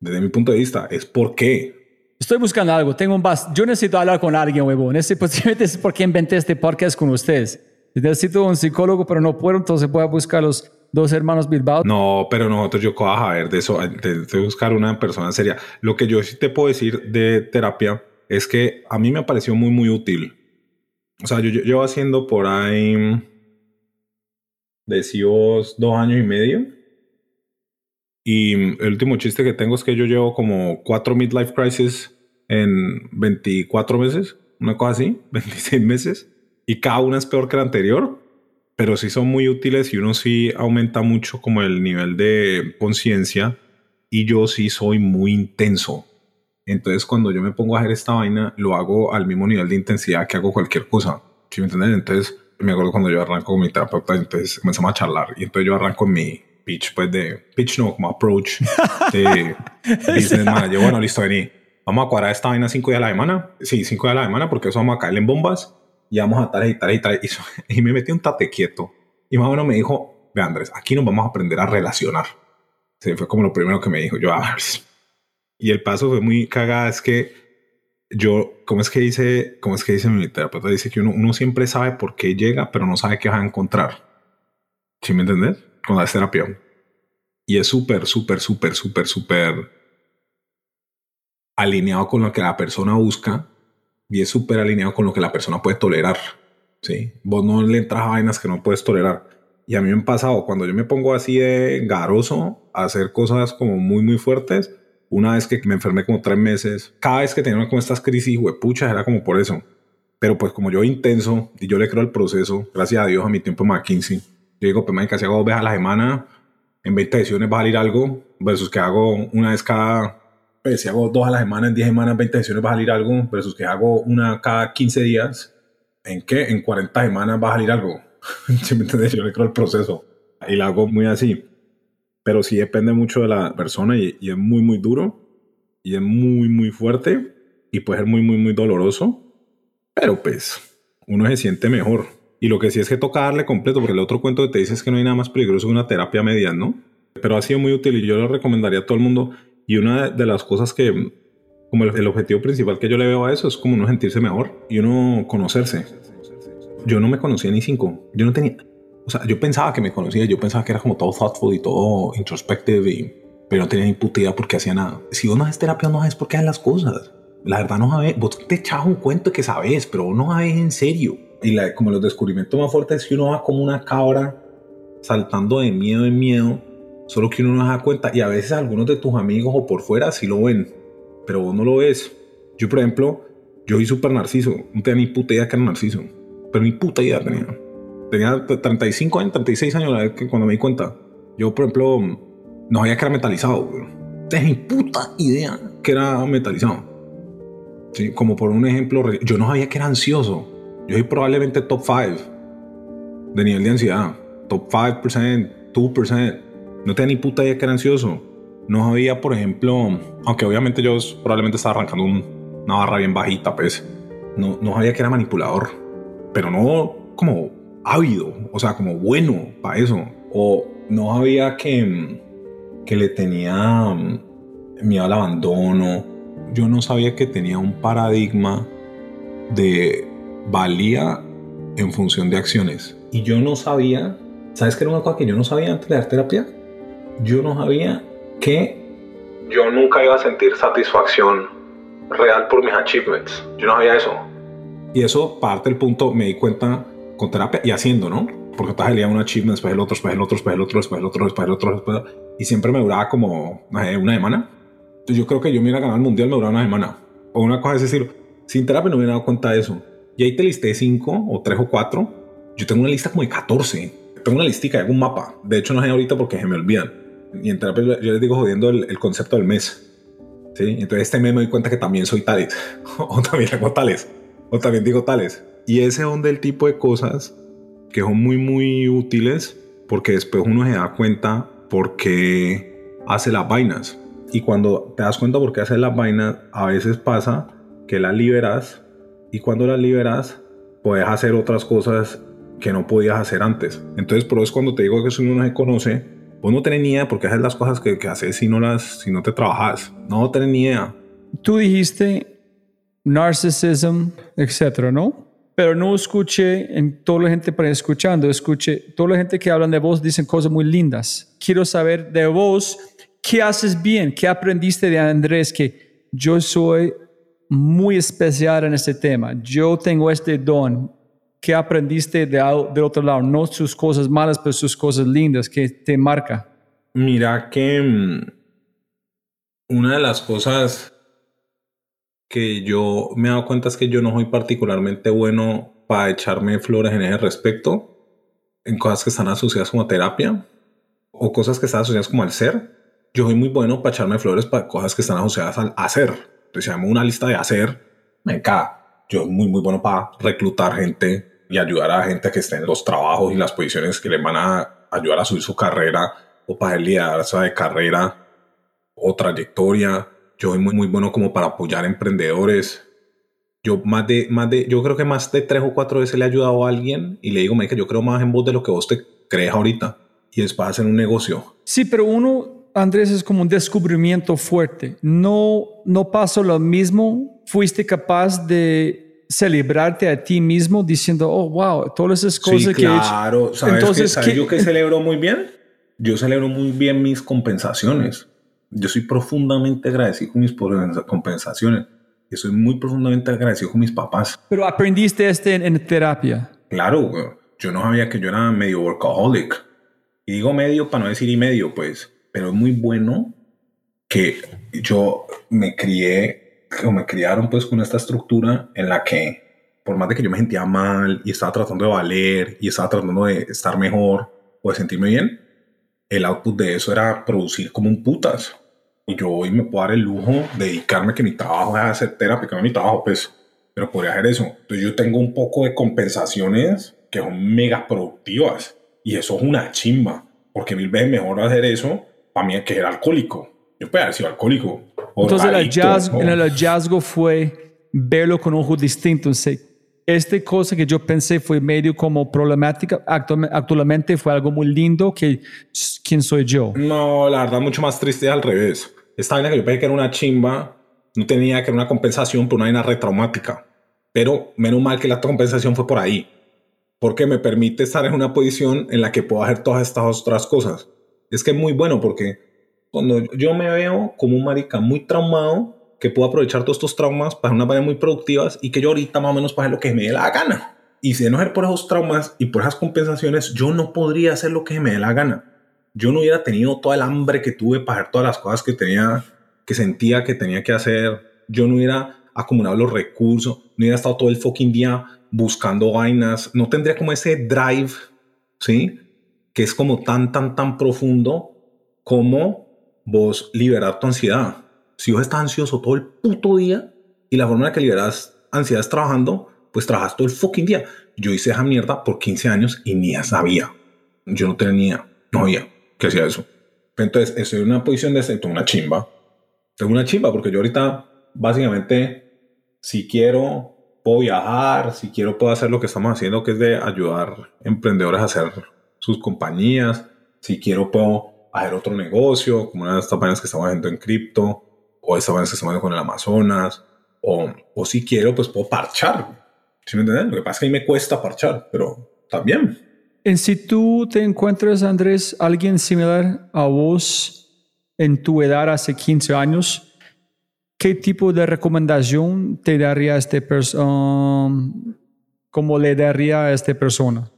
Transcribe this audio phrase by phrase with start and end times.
[0.00, 2.14] desde mi punto de vista, es por qué.
[2.18, 4.96] Estoy buscando algo, tengo un bas yo necesito hablar con alguien, huevón.
[4.96, 7.60] Ese posiblemente es porque inventé este podcast con ustedes.
[7.94, 11.82] Necesito un psicólogo, pero no puedo, entonces voy a buscar los dos hermanos Bilbao.
[11.84, 15.56] No, pero nosotros yo a ver de eso, de, de, buscar una persona seria.
[15.80, 19.54] Lo que yo sí te puedo decir de terapia es que a mí me pareció
[19.54, 20.34] muy, muy útil.
[21.22, 22.96] O sea, yo, llevo haciendo por ahí,
[24.86, 26.66] decimos, dos años y medio.
[28.24, 32.16] Y el último chiste que tengo es que yo llevo como cuatro midlife crisis
[32.48, 36.28] en 24 meses, una cosa así, 26 meses.
[36.66, 38.22] Y cada una es peor que la anterior
[38.76, 43.58] pero sí son muy útiles y uno sí aumenta mucho como el nivel de conciencia
[44.10, 46.06] y yo sí soy muy intenso.
[46.66, 49.74] Entonces cuando yo me pongo a hacer esta vaina, lo hago al mismo nivel de
[49.74, 51.22] intensidad que hago cualquier cosa.
[51.50, 51.94] ¿Sí me entienden?
[51.94, 55.66] Entonces me acuerdo cuando yo arranco con mi terapeuta, entonces comenzamos a charlar y entonces
[55.66, 58.60] yo arranco en mi pitch, pues de pitch no, como approach
[59.12, 59.56] de
[60.14, 60.78] business manager.
[60.80, 61.50] Bueno, listo, vení.
[61.84, 63.50] Vamos a cuadrar esta vaina cinco días a la semana.
[63.60, 65.74] Sí, cinco días a la semana porque eso vamos a caerle en bombas
[66.10, 67.20] y vamos a tal y tal y tal.
[67.68, 68.92] Y, me metí un tate quieto.
[69.28, 72.26] Y más o menos me dijo, ve Andrés, aquí nos vamos a aprender a relacionar.
[73.00, 74.16] Se fue como lo primero que me dijo.
[74.18, 74.56] Yo, ah,
[75.62, 76.88] y el paso fue muy cagada.
[76.88, 77.32] Es que
[78.10, 80.68] yo, ¿cómo es que dice, cómo es que dice mi terapeuta?
[80.68, 83.44] Dice que uno, uno siempre sabe por qué llega, pero no sabe qué va a
[83.44, 84.04] encontrar.
[85.00, 85.64] ¿Sí me entendés?
[85.86, 86.60] Con la terapia.
[87.46, 89.70] Y es súper, súper, súper, súper, súper
[91.54, 93.48] alineado con lo que la persona busca
[94.08, 96.18] y es súper alineado con lo que la persona puede tolerar.
[96.80, 97.12] ¿sí?
[97.22, 99.30] Vos no le entras a vainas que no puedes tolerar.
[99.68, 103.12] Y a mí me ha pasado, cuando yo me pongo así de garoso a hacer
[103.12, 104.76] cosas como muy, muy fuertes,
[105.12, 108.38] una vez que me enfermé como tres meses, cada vez que tenía como estas crisis,
[108.60, 109.62] pucha, era como por eso.
[110.18, 113.28] Pero pues como yo intenso y yo le creo al proceso, gracias a Dios a
[113.28, 116.26] mi tiempo McKinsey, yo digo, pues casi hago dos veces a la semana,
[116.82, 120.18] en 20 sesiones va a salir algo, versus que hago una vez cada
[120.62, 122.90] pues, si hago dos a la semana, en 10 semanas, 20 sesiones va a salir
[122.90, 125.54] algo, versus que hago una cada 15 días,
[126.04, 126.44] ¿en qué?
[126.44, 128.00] En 40 semanas va a salir algo.
[128.62, 129.12] ¿Sí me entiendes?
[129.12, 130.04] Yo le creo el proceso
[130.48, 131.44] y lo hago muy así.
[132.22, 135.28] Pero sí depende mucho de la persona y, es muy, muy duro
[135.82, 137.34] y es muy, muy fuerte
[137.70, 139.22] y puede ser muy, muy, muy doloroso.
[139.94, 140.60] Pero pues
[141.06, 142.06] uno se siente mejor.
[142.40, 144.58] Y lo que sí es que toca darle completo, porque el otro cuento que te
[144.58, 146.74] dice es que no hay nada más peligroso que una terapia media, ¿no?
[147.20, 149.30] Pero ha sido muy útil y yo lo recomendaría a todo el mundo
[149.66, 151.12] y una de las cosas que,
[151.70, 154.66] como el, objetivo principal que yo le veo a eso es como uno sentirse mejor
[154.68, 155.86] y uno conocerse.
[156.84, 158.10] Yo no me conocía ni cinco.
[158.12, 158.56] Yo no tenía,
[159.06, 161.58] o sea, yo pensaba que me conocía, yo pensaba que era como todo thoughtful y
[161.58, 165.00] todo introspective, y, pero no tenía ni puta idea por qué hacía nada.
[165.10, 167.12] Si vos no haces terapia, no sabes por qué haces las cosas.
[167.44, 170.70] La verdad no sabes, vos te echas un cuento que sabes, pero no sabes en
[170.70, 171.18] serio.
[171.42, 174.40] Y la, como los descubrimientos más fuertes es que uno va como una cabra
[175.00, 176.60] saltando de miedo en miedo
[177.12, 179.66] Solo que uno no se da cuenta y a veces algunos de tus amigos o
[179.66, 180.72] por fuera sí lo ven,
[181.26, 182.10] pero vos no lo ves.
[182.56, 183.26] Yo, por ejemplo,
[183.66, 184.54] yo soy súper narciso.
[184.72, 186.02] No tenía ni puta idea que era narciso.
[186.50, 187.46] Pero ni puta idea tenía.
[188.12, 190.94] Tenía 35 años, 36 años la vez que cuando me di cuenta.
[191.38, 191.98] Yo, por ejemplo,
[192.68, 193.70] no sabía que era metalizado.
[194.28, 196.84] Tenía ni puta idea que era metalizado.
[197.94, 200.46] Sí, como por un ejemplo, yo no sabía que era ansioso.
[200.88, 204.14] Yo soy probablemente top 5 de nivel de ansiedad.
[204.46, 206.40] Top 5%, 2%.
[206.84, 208.20] No tenía ni puta idea que era ansioso.
[208.68, 213.82] No sabía, por ejemplo, aunque obviamente yo probablemente estaba arrancando una barra bien bajita, pues.
[214.36, 215.70] No, no sabía que era manipulador.
[216.34, 220.04] Pero no como ávido, o sea, como bueno para eso.
[220.32, 222.20] O no sabía que,
[222.86, 224.20] que le tenía mm,
[224.82, 226.04] miedo al abandono.
[226.54, 228.66] Yo no sabía que tenía un paradigma
[229.54, 230.06] de
[230.50, 231.20] valía
[231.76, 232.96] en función de acciones.
[233.10, 234.16] Y yo no sabía,
[234.54, 236.46] ¿sabes qué era una cosa que yo no sabía antes de dar terapia?
[237.22, 238.02] yo no sabía
[238.40, 238.80] que
[239.48, 241.46] yo nunca iba a sentir satisfacción
[242.10, 243.44] real por mis achievements.
[243.58, 244.12] Yo no sabía eso.
[244.94, 246.84] Y eso, parte del punto, me di cuenta
[247.16, 248.26] con terapia y haciendo, ¿no?
[248.56, 250.98] Porque estás el un achievement, después el otro, después el otro, después el otro, después
[250.98, 253.84] el otro, después el otro, después el otro, y siempre me duraba como una
[254.14, 254.50] semana.
[255.00, 256.98] Entonces yo creo que yo me iba a ganar el mundial, me duraba una semana.
[257.32, 258.10] O una cosa es decir,
[258.46, 259.80] sin terapia no me hubiera dado cuenta de eso.
[260.16, 262.52] Y ahí te listé cinco o tres o cuatro.
[262.56, 263.94] Yo tengo una lista como de 14.
[264.22, 265.34] Tengo una listica, hago un mapa.
[265.42, 267.02] De hecho, no sé ahorita porque se me olvidan
[267.40, 269.90] y en terapia yo les digo jodiendo el, concepto del mes.
[270.54, 270.64] ¿sí?
[270.78, 272.54] Entonces este mes me doy cuenta que también soy tales,
[272.98, 274.08] o también tengo tales,
[274.50, 275.42] o también digo tales.
[275.66, 277.36] Y ese son del tipo de cosas
[277.90, 279.58] que son muy, muy útiles
[279.88, 283.98] porque después uno se da cuenta porque hace las vainas.
[284.32, 287.48] Y cuando te das cuenta por qué hace las vainas, a veces pasa
[287.86, 288.82] que las liberas
[289.30, 290.40] y cuando las liberas
[290.82, 292.20] puedes hacer otras cosas
[292.60, 293.82] que no podías hacer antes.
[293.96, 296.04] Entonces, por eso cuando te digo que si uno no se conoce,
[296.40, 299.00] vos no tenés ni idea porque haces las cosas que, que haces si no, las,
[299.00, 299.92] si no te trabajas.
[300.08, 300.94] No tenés ni idea.
[301.42, 302.40] Tú dijiste
[303.04, 305.21] narcissism, etcétera, ¿no?
[305.54, 309.70] Pero no escuché en toda la gente para escuchando, escuché toda la gente que hablan
[309.70, 311.36] de vos dicen cosas muy lindas.
[311.38, 312.78] Quiero saber de vos
[313.20, 316.92] qué haces bien, qué aprendiste de Andrés que yo soy
[317.48, 319.34] muy especial en este tema.
[319.42, 320.90] Yo tengo este don.
[321.40, 322.38] ¿Qué aprendiste de,
[322.72, 323.20] del otro lado?
[323.20, 326.48] No sus cosas malas, pero sus cosas lindas que te marca.
[326.94, 328.26] Mira que mm,
[329.68, 330.91] una de las cosas
[332.32, 336.58] que yo me he dado cuenta es que yo no soy particularmente bueno para echarme
[336.60, 338.08] flores en ese respecto,
[338.64, 340.46] en cosas que están asociadas como terapia
[341.10, 342.74] o cosas que están asociadas como al ser.
[343.12, 346.08] Yo soy muy bueno para echarme flores para cosas que están asociadas al hacer.
[346.46, 349.04] Entonces, si una lista de hacer, me encanta.
[349.10, 352.64] Yo soy muy, muy bueno para reclutar gente y ayudar a gente que esté en
[352.64, 356.10] los trabajos y las posiciones que le van a ayudar a subir su carrera
[356.46, 358.26] o para el liderazgo de carrera
[358.94, 360.08] o trayectoria.
[360.42, 362.82] Yo soy muy, muy bueno como para apoyar emprendedores.
[363.62, 366.24] Yo más de, más de, yo creo que más de tres o cuatro veces le
[366.24, 368.52] he ayudado a alguien y le digo, me que yo creo más en vos de
[368.52, 369.98] lo que vos te crees ahorita
[370.32, 371.54] y después hacer un negocio.
[371.62, 374.96] Sí, pero uno Andrés, es como un descubrimiento fuerte.
[375.00, 377.40] No, no pasó lo mismo.
[377.46, 382.86] Fuiste capaz de celebrarte a ti mismo diciendo, oh, wow, todas esas cosas que he
[382.86, 383.00] hecho.
[383.00, 385.52] Claro, ¿sabes Entonces, ¿sabes yo que celebro muy bien?
[385.98, 388.26] Yo celebro muy bien mis compensaciones.
[388.72, 390.52] Yo soy profundamente agradecido con mis
[391.06, 391.86] compensaciones.
[392.30, 394.40] Y soy muy profundamente agradecido con mis papás.
[394.48, 396.50] Pero aprendiste este en, en terapia.
[396.70, 399.62] Claro, yo no sabía que yo era medio workaholic.
[400.24, 403.34] Y digo medio para no decir y medio, pues pero es muy bueno
[404.08, 404.40] que
[404.72, 410.08] yo me crié, o me criaron pues con esta estructura en la que, por más
[410.08, 413.42] de que yo me sentía mal y estaba tratando de valer y estaba tratando de
[413.42, 415.40] estar mejor o de sentirme bien,
[416.08, 418.56] el output de eso era producir como un putas.
[419.06, 422.16] Y yo hoy me puedo dar el lujo de dedicarme que mi trabajo es hacer
[422.16, 423.32] terapia, que no mi trabajo, pues,
[423.74, 424.44] pero podría hacer eso.
[424.44, 429.72] Entonces yo tengo un poco de compensaciones que son mega productivas y eso es una
[429.72, 433.50] chimba, porque mil veces mejor hacer eso para mí que era alcohólico.
[433.80, 434.80] Yo puedo haber sido alcohólico.
[435.16, 439.46] Entonces el hallazgo, el hallazgo fue verlo con ojos distintos.
[440.04, 445.40] Esta cosa que yo pensé fue medio como problemática, actualmente fue algo muy lindo que
[446.02, 446.72] quién soy yo.
[446.74, 448.92] No, la verdad mucho más triste al revés.
[449.16, 450.76] Esta vaina que yo pensé que era una chimba,
[451.14, 453.64] no tenía que ser una compensación por una vaina retraumática.
[454.12, 456.28] Pero menos mal que la compensación fue por ahí.
[456.98, 460.46] Porque me permite estar en una posición en la que puedo hacer todas estas otras
[460.46, 460.88] cosas.
[461.30, 462.38] Es que es muy bueno porque
[462.90, 467.36] cuando yo me veo como un marica muy traumado, que puedo aprovechar todos estos traumas
[467.36, 469.94] para una manera muy productivas y que yo ahorita más o menos para lo que
[469.94, 470.76] me dé la gana.
[471.00, 474.50] Y si no ser por esos traumas y por esas compensaciones, yo no podría hacer
[474.50, 475.44] lo que me dé la gana.
[475.94, 478.72] Yo no hubiera tenido toda el hambre que tuve para hacer todas las cosas que
[478.72, 479.24] tenía,
[479.64, 481.44] que sentía que tenía que hacer.
[481.46, 486.50] Yo no hubiera acumulado los recursos, no hubiera estado todo el fucking día buscando vainas,
[486.52, 487.92] no tendría como ese drive,
[488.58, 488.98] ¿sí?
[489.52, 491.52] que es como tan, tan, tan profundo
[492.02, 492.66] como
[493.04, 494.62] vos liberar tu ansiedad.
[495.02, 496.94] Si vos estás ansioso todo el puto día
[497.28, 500.64] y la forma en la que liberas ansiedad es trabajando, pues trabajas todo el fucking
[500.64, 500.84] día.
[501.16, 503.74] Yo hice esa mierda por 15 años y ni sabía.
[504.26, 505.66] Yo no tenía, no había
[505.98, 506.46] que hacía eso.
[506.96, 509.08] Entonces, estoy en una posición de tengo una chimba.
[509.76, 513.74] Tengo una chimba porque yo ahorita, básicamente, si quiero,
[514.04, 518.20] puedo viajar, si quiero, puedo hacer lo que estamos haciendo, que es de ayudar emprendedores
[518.20, 518.52] a hacer
[519.00, 520.06] sus compañías.
[520.38, 523.96] Si quiero, puedo hacer otro negocio, como una de estas vainas que estamos haciendo en
[523.96, 524.68] cripto,
[525.02, 526.82] o estas vainas que estamos haciendo con el Amazonas,
[527.20, 529.42] o, o si quiero, pues puedo parchar.
[529.84, 530.30] ¿Sí me entienden?
[530.30, 532.78] Lo que pasa es que a mí me cuesta parchar, pero también.
[533.24, 537.42] En si tú te encuentras, Andrés, alguien similar a vos
[537.98, 539.94] en tu edad hace 15 años,
[540.78, 543.84] ¿qué tipo de recomendación te daría a persona?
[543.84, 544.94] Um,
[545.50, 547.30] ¿Cómo le daría a esta persona?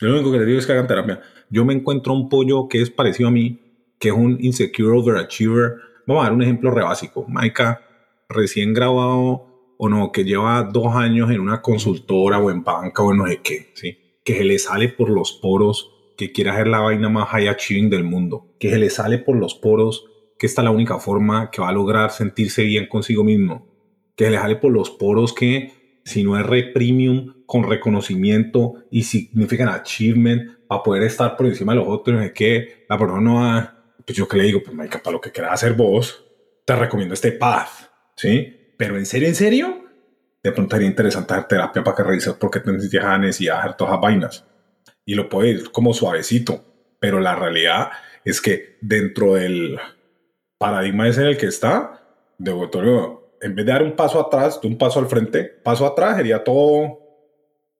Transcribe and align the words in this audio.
Yo 0.00 0.08
lo 0.08 0.14
único 0.14 0.32
que 0.32 0.38
les 0.38 0.46
digo 0.46 0.58
es 0.58 0.66
que 0.66 0.72
hagan 0.72 0.86
terapia. 0.86 1.20
Yo 1.48 1.64
me 1.64 1.72
encuentro 1.72 2.12
un 2.12 2.28
pollo 2.28 2.68
que 2.68 2.82
es 2.82 2.90
parecido 2.90 3.30
a 3.30 3.32
mí, 3.32 3.58
que 3.98 4.08
es 4.08 4.14
un 4.14 4.36
insecure 4.40 4.98
overachiever. 4.98 5.76
Vamos 6.06 6.22
a 6.22 6.26
dar 6.26 6.32
un 6.34 6.42
ejemplo 6.42 6.70
re 6.70 6.82
básico. 6.82 7.24
Maika, 7.28 7.82
recién 8.28 8.72
grabado 8.74 9.74
o 9.76 9.88
no, 9.88 10.12
que 10.12 10.24
lleva 10.24 10.62
dos 10.62 10.94
años 10.94 11.30
en 11.30 11.40
una 11.40 11.60
consultora 11.60 12.38
o 12.38 12.50
en 12.50 12.62
banca 12.62 13.02
o 13.02 13.12
en 13.12 13.18
no 13.18 13.26
sé 13.26 13.40
qué, 13.42 13.72
¿sí? 13.74 13.98
Que 14.24 14.38
se 14.38 14.44
le 14.44 14.58
sale 14.58 14.88
por 14.88 15.10
los 15.10 15.32
poros 15.32 15.90
que 16.16 16.32
quiere 16.32 16.50
hacer 16.50 16.68
la 16.68 16.80
vaina 16.80 17.08
más 17.08 17.28
high 17.28 17.48
achieving 17.48 17.90
del 17.90 18.04
mundo. 18.04 18.54
Que 18.58 18.70
se 18.70 18.78
le 18.78 18.90
sale 18.90 19.18
por 19.18 19.36
los 19.36 19.54
poros 19.54 20.06
que 20.38 20.46
esta 20.46 20.62
es 20.62 20.64
la 20.64 20.70
única 20.70 20.98
forma 20.98 21.50
que 21.50 21.60
va 21.60 21.68
a 21.68 21.72
lograr 21.72 22.10
sentirse 22.10 22.62
bien 22.64 22.86
consigo 22.86 23.24
mismo. 23.24 23.66
Que 24.16 24.30
le 24.30 24.38
jale 24.38 24.56
por 24.56 24.72
los 24.72 24.90
poros 24.90 25.32
que 25.32 26.00
si 26.04 26.22
no 26.22 26.38
es 26.38 26.44
re 26.44 26.64
premium 26.64 27.44
con 27.46 27.64
reconocimiento 27.64 28.74
y 28.90 29.04
significan 29.04 29.68
achievement 29.68 30.66
para 30.66 30.82
poder 30.82 31.02
estar 31.04 31.36
por 31.36 31.46
encima 31.46 31.72
de 31.72 31.80
los 31.80 31.88
otros, 31.88 32.22
es 32.22 32.32
que 32.32 32.84
la 32.88 32.98
persona 32.98 33.20
no 33.20 33.34
va, 33.36 33.73
pues 34.06 34.16
yo 34.16 34.28
que 34.28 34.36
le 34.36 34.44
digo, 34.44 34.62
pues 34.62 34.76
para 34.90 35.12
lo 35.12 35.20
que 35.20 35.32
quieras 35.32 35.54
hacer 35.54 35.74
vos, 35.74 36.24
te 36.64 36.74
recomiendo 36.76 37.14
este 37.14 37.32
path, 37.32 37.68
¿sí? 38.16 38.72
Pero 38.76 38.96
en 38.96 39.06
serio, 39.06 39.28
en 39.28 39.34
serio, 39.34 39.84
de 40.42 40.52
pronto 40.52 40.76
sería 40.76 40.88
interesante 40.88 41.34
hacer 41.34 41.48
terapia 41.48 41.82
para 41.84 41.96
que 41.96 42.02
revises 42.02 42.34
por 42.34 42.50
qué 42.50 42.60
te 42.60 42.72
necesitas 42.72 43.18
necesidad 43.18 43.54
de 43.54 43.60
hacer 43.60 43.74
todas 43.74 43.92
esas 43.92 44.02
vainas. 44.02 44.44
Y 45.06 45.14
lo 45.14 45.28
puede 45.28 45.50
ir 45.50 45.70
como 45.70 45.94
suavecito, 45.94 46.64
pero 47.00 47.20
la 47.20 47.34
realidad 47.34 47.90
es 48.24 48.40
que 48.40 48.76
dentro 48.80 49.34
del 49.34 49.78
paradigma 50.58 51.08
ese 51.08 51.22
en 51.22 51.26
el 51.28 51.36
que 51.36 51.46
está, 51.46 52.00
de 52.38 52.50
en 53.40 53.54
vez 53.54 53.66
de 53.66 53.72
dar 53.72 53.82
un 53.82 53.94
paso 53.96 54.20
atrás, 54.20 54.60
de 54.60 54.68
un 54.68 54.78
paso 54.78 54.98
al 54.98 55.06
frente, 55.06 55.44
paso 55.44 55.86
atrás 55.86 56.16
sería 56.16 56.42
todo 56.42 56.98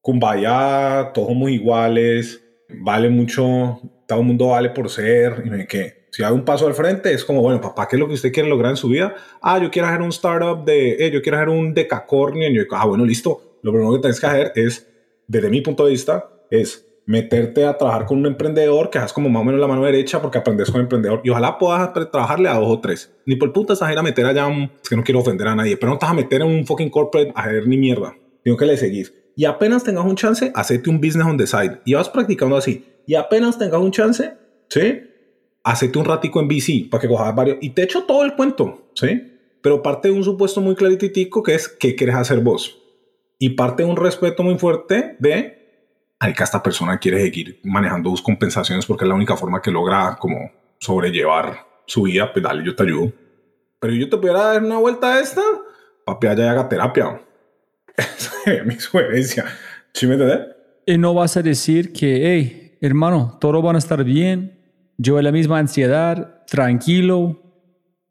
kumbaya, 0.01 1.13
todos 1.15 1.35
muy 1.35 1.55
iguales, 1.55 2.45
vale 2.69 3.09
mucho, 3.09 3.81
todo 4.07 4.21
el 4.21 4.27
mundo 4.27 4.49
vale 4.49 4.69
por 4.69 4.91
ser, 4.91 5.43
y 5.45 5.49
me 5.49 5.67
qué. 5.67 6.04
Si 6.15 6.23
hago 6.23 6.37
un 6.37 6.45
paso 6.45 6.69
al 6.69 6.75
frente, 6.75 7.13
es 7.13 7.25
como, 7.25 7.43
bueno, 7.43 7.61
papá, 7.61 7.89
¿qué 7.89 7.97
es 7.97 8.01
lo 8.01 8.07
que 8.07 8.15
usted 8.15 8.33
quiere 8.33 8.49
lograr 8.49 8.71
en 8.71 8.77
su 8.77 8.87
vida? 8.87 9.17
Ah, 9.43 9.61
yo 9.61 9.69
quiero 9.69 9.89
hacer 9.89 10.01
un 10.01 10.11
startup 10.11 10.65
de, 10.65 10.93
eh, 10.93 11.11
yo 11.11 11.21
quiero 11.21 11.39
hacer 11.39 11.49
un 11.49 11.75
decacornio. 11.75 12.49
Ah, 12.71 12.87
bueno, 12.87 13.05
listo. 13.05 13.59
Lo 13.63 13.73
primero 13.73 13.95
que 13.95 13.99
tienes 13.99 14.21
que 14.21 14.27
hacer 14.29 14.53
es, 14.55 14.89
desde 15.27 15.51
mi 15.51 15.61
punto 15.61 15.85
de 15.85 15.91
vista, 15.91 16.31
es 16.53 16.87
meterte 17.05 17.65
a 17.65 17.77
trabajar 17.77 18.07
con 18.07 18.19
un 18.19 18.27
emprendedor 18.27 18.91
que 18.91 18.99
hagas 18.99 19.13
como 19.13 19.29
más 19.29 19.41
o 19.43 19.45
menos 19.45 19.61
la 19.61 19.67
mano 19.67 19.85
derecha 19.85 20.23
porque 20.23 20.39
aprendes 20.39 20.71
con 20.71 20.77
el 20.77 20.85
emprendedor 20.85 21.21
y 21.25 21.31
ojalá 21.31 21.59
puedas 21.59 21.93
trabajarle 21.93 22.49
a 22.49 22.55
dos 22.55 22.69
o 22.71 22.79
tres. 22.79 23.13
Ni 23.27 23.35
por 23.35 23.53
puta 23.53 23.73
estás 23.73 23.89
a 23.89 23.93
ir 23.93 23.99
a 23.99 24.03
meter 24.05 24.25
allá, 24.25 24.47
un, 24.47 24.71
es 24.81 24.89
que 24.89 24.95
no 24.95 25.03
quiero 25.03 25.19
ofender 25.19 25.49
a 25.49 25.57
nadie, 25.57 25.77
pero 25.77 25.89
no 25.89 25.95
estás 25.95 26.11
a 26.11 26.15
meter 26.15 26.43
en 26.43 26.47
un 26.47 26.65
fucking 26.65 26.91
corporate 26.91 27.33
a 27.35 27.41
hacer 27.41 27.67
ni 27.67 27.77
mierda. 27.77 28.15
Tengo 28.45 28.57
que 28.57 28.67
le 28.67 28.77
seguís. 28.77 29.13
Y 29.35 29.47
apenas 29.47 29.83
tengas 29.83 30.05
un 30.05 30.15
chance, 30.15 30.53
hacete 30.55 30.91
un 30.91 31.01
business 31.01 31.27
on 31.27 31.39
the 31.39 31.47
side. 31.49 31.81
Y 31.85 31.95
vas 31.95 32.09
practicando 32.09 32.57
así. 32.57 32.87
Y 33.05 33.17
apenas 33.17 33.59
tengas 33.59 33.81
un 33.81 33.91
chance, 33.91 34.33
¿sí? 34.69 35.11
Hacete 35.65 35.99
un 35.99 36.05
ratico 36.05 36.41
en 36.41 36.49
VC 36.49 36.89
para 36.91 37.01
que 37.01 37.09
cojas 37.09 37.35
varios. 37.35 37.59
Y 37.61 37.71
te 37.71 37.83
echo 37.83 38.05
todo 38.05 38.23
el 38.23 38.35
cuento, 38.37 38.91
¿sí? 38.95 39.33
Pero 39.63 39.83
parte 39.83 40.09
de 40.09 40.15
un 40.15 40.23
supuesto 40.23 40.61
muy 40.61 40.75
clarititico 40.75 41.43
que 41.43 41.55
es 41.55 41.69
qué 41.69 41.97
quieres 41.97 42.17
hacer 42.17 42.41
vos. 42.41 42.79
Y 43.39 43.51
parte 43.51 43.83
de 43.83 43.89
un 43.89 43.97
respeto 43.97 44.43
muy 44.43 44.59
fuerte 44.59 45.17
de 45.19 45.65
que 46.33 46.43
esta 46.43 46.63
persona 46.63 46.99
quiere 46.99 47.21
seguir 47.21 47.61
manejando 47.65 48.11
sus 48.11 48.23
compensaciones 48.23 48.87
porque 48.87 49.05
es 49.05 49.09
la 49.09 49.15
única 49.15 49.37
forma 49.37 49.61
que 49.61 49.71
logra 49.71 50.17
como 50.19 50.51
sobrellevar 50.79 51.67
su 51.87 52.03
vida, 52.03 52.33
pues 52.33 52.43
dale, 52.43 52.65
yo 52.65 52.75
te 52.75 52.85
ayudo. 52.85 53.13
Pero 53.81 53.93
yo 53.93 54.09
te 54.09 54.17
pudiera 54.17 54.45
dar 54.45 54.65
una 54.65 54.79
vuelta 54.79 55.15
a 55.15 55.21
esta, 55.21 55.43
papi, 56.07 56.27
allá 56.27 56.51
haga 56.51 56.69
terapia. 56.69 57.21
Esa 57.97 58.53
es 58.53 58.65
mi 58.65 58.77
sugerencia. 58.77 59.45
¿Sí 59.93 60.07
me 60.07 60.15
entiendes? 60.15 60.49
Y 60.87 60.99
no 60.99 61.15
vas 61.15 61.37
a 61.37 61.43
decir 61.43 61.93
que, 61.93 62.27
hey, 62.27 62.79
hermano, 62.81 63.37
todo 63.41 63.61
van 63.63 63.77
a 63.77 63.79
estar 63.79 64.03
bien, 64.05 64.54
yo 64.99 65.19
en 65.19 65.25
la 65.25 65.33
misma 65.33 65.59
ansiedad, 65.59 66.45
tranquilo, 66.47 67.41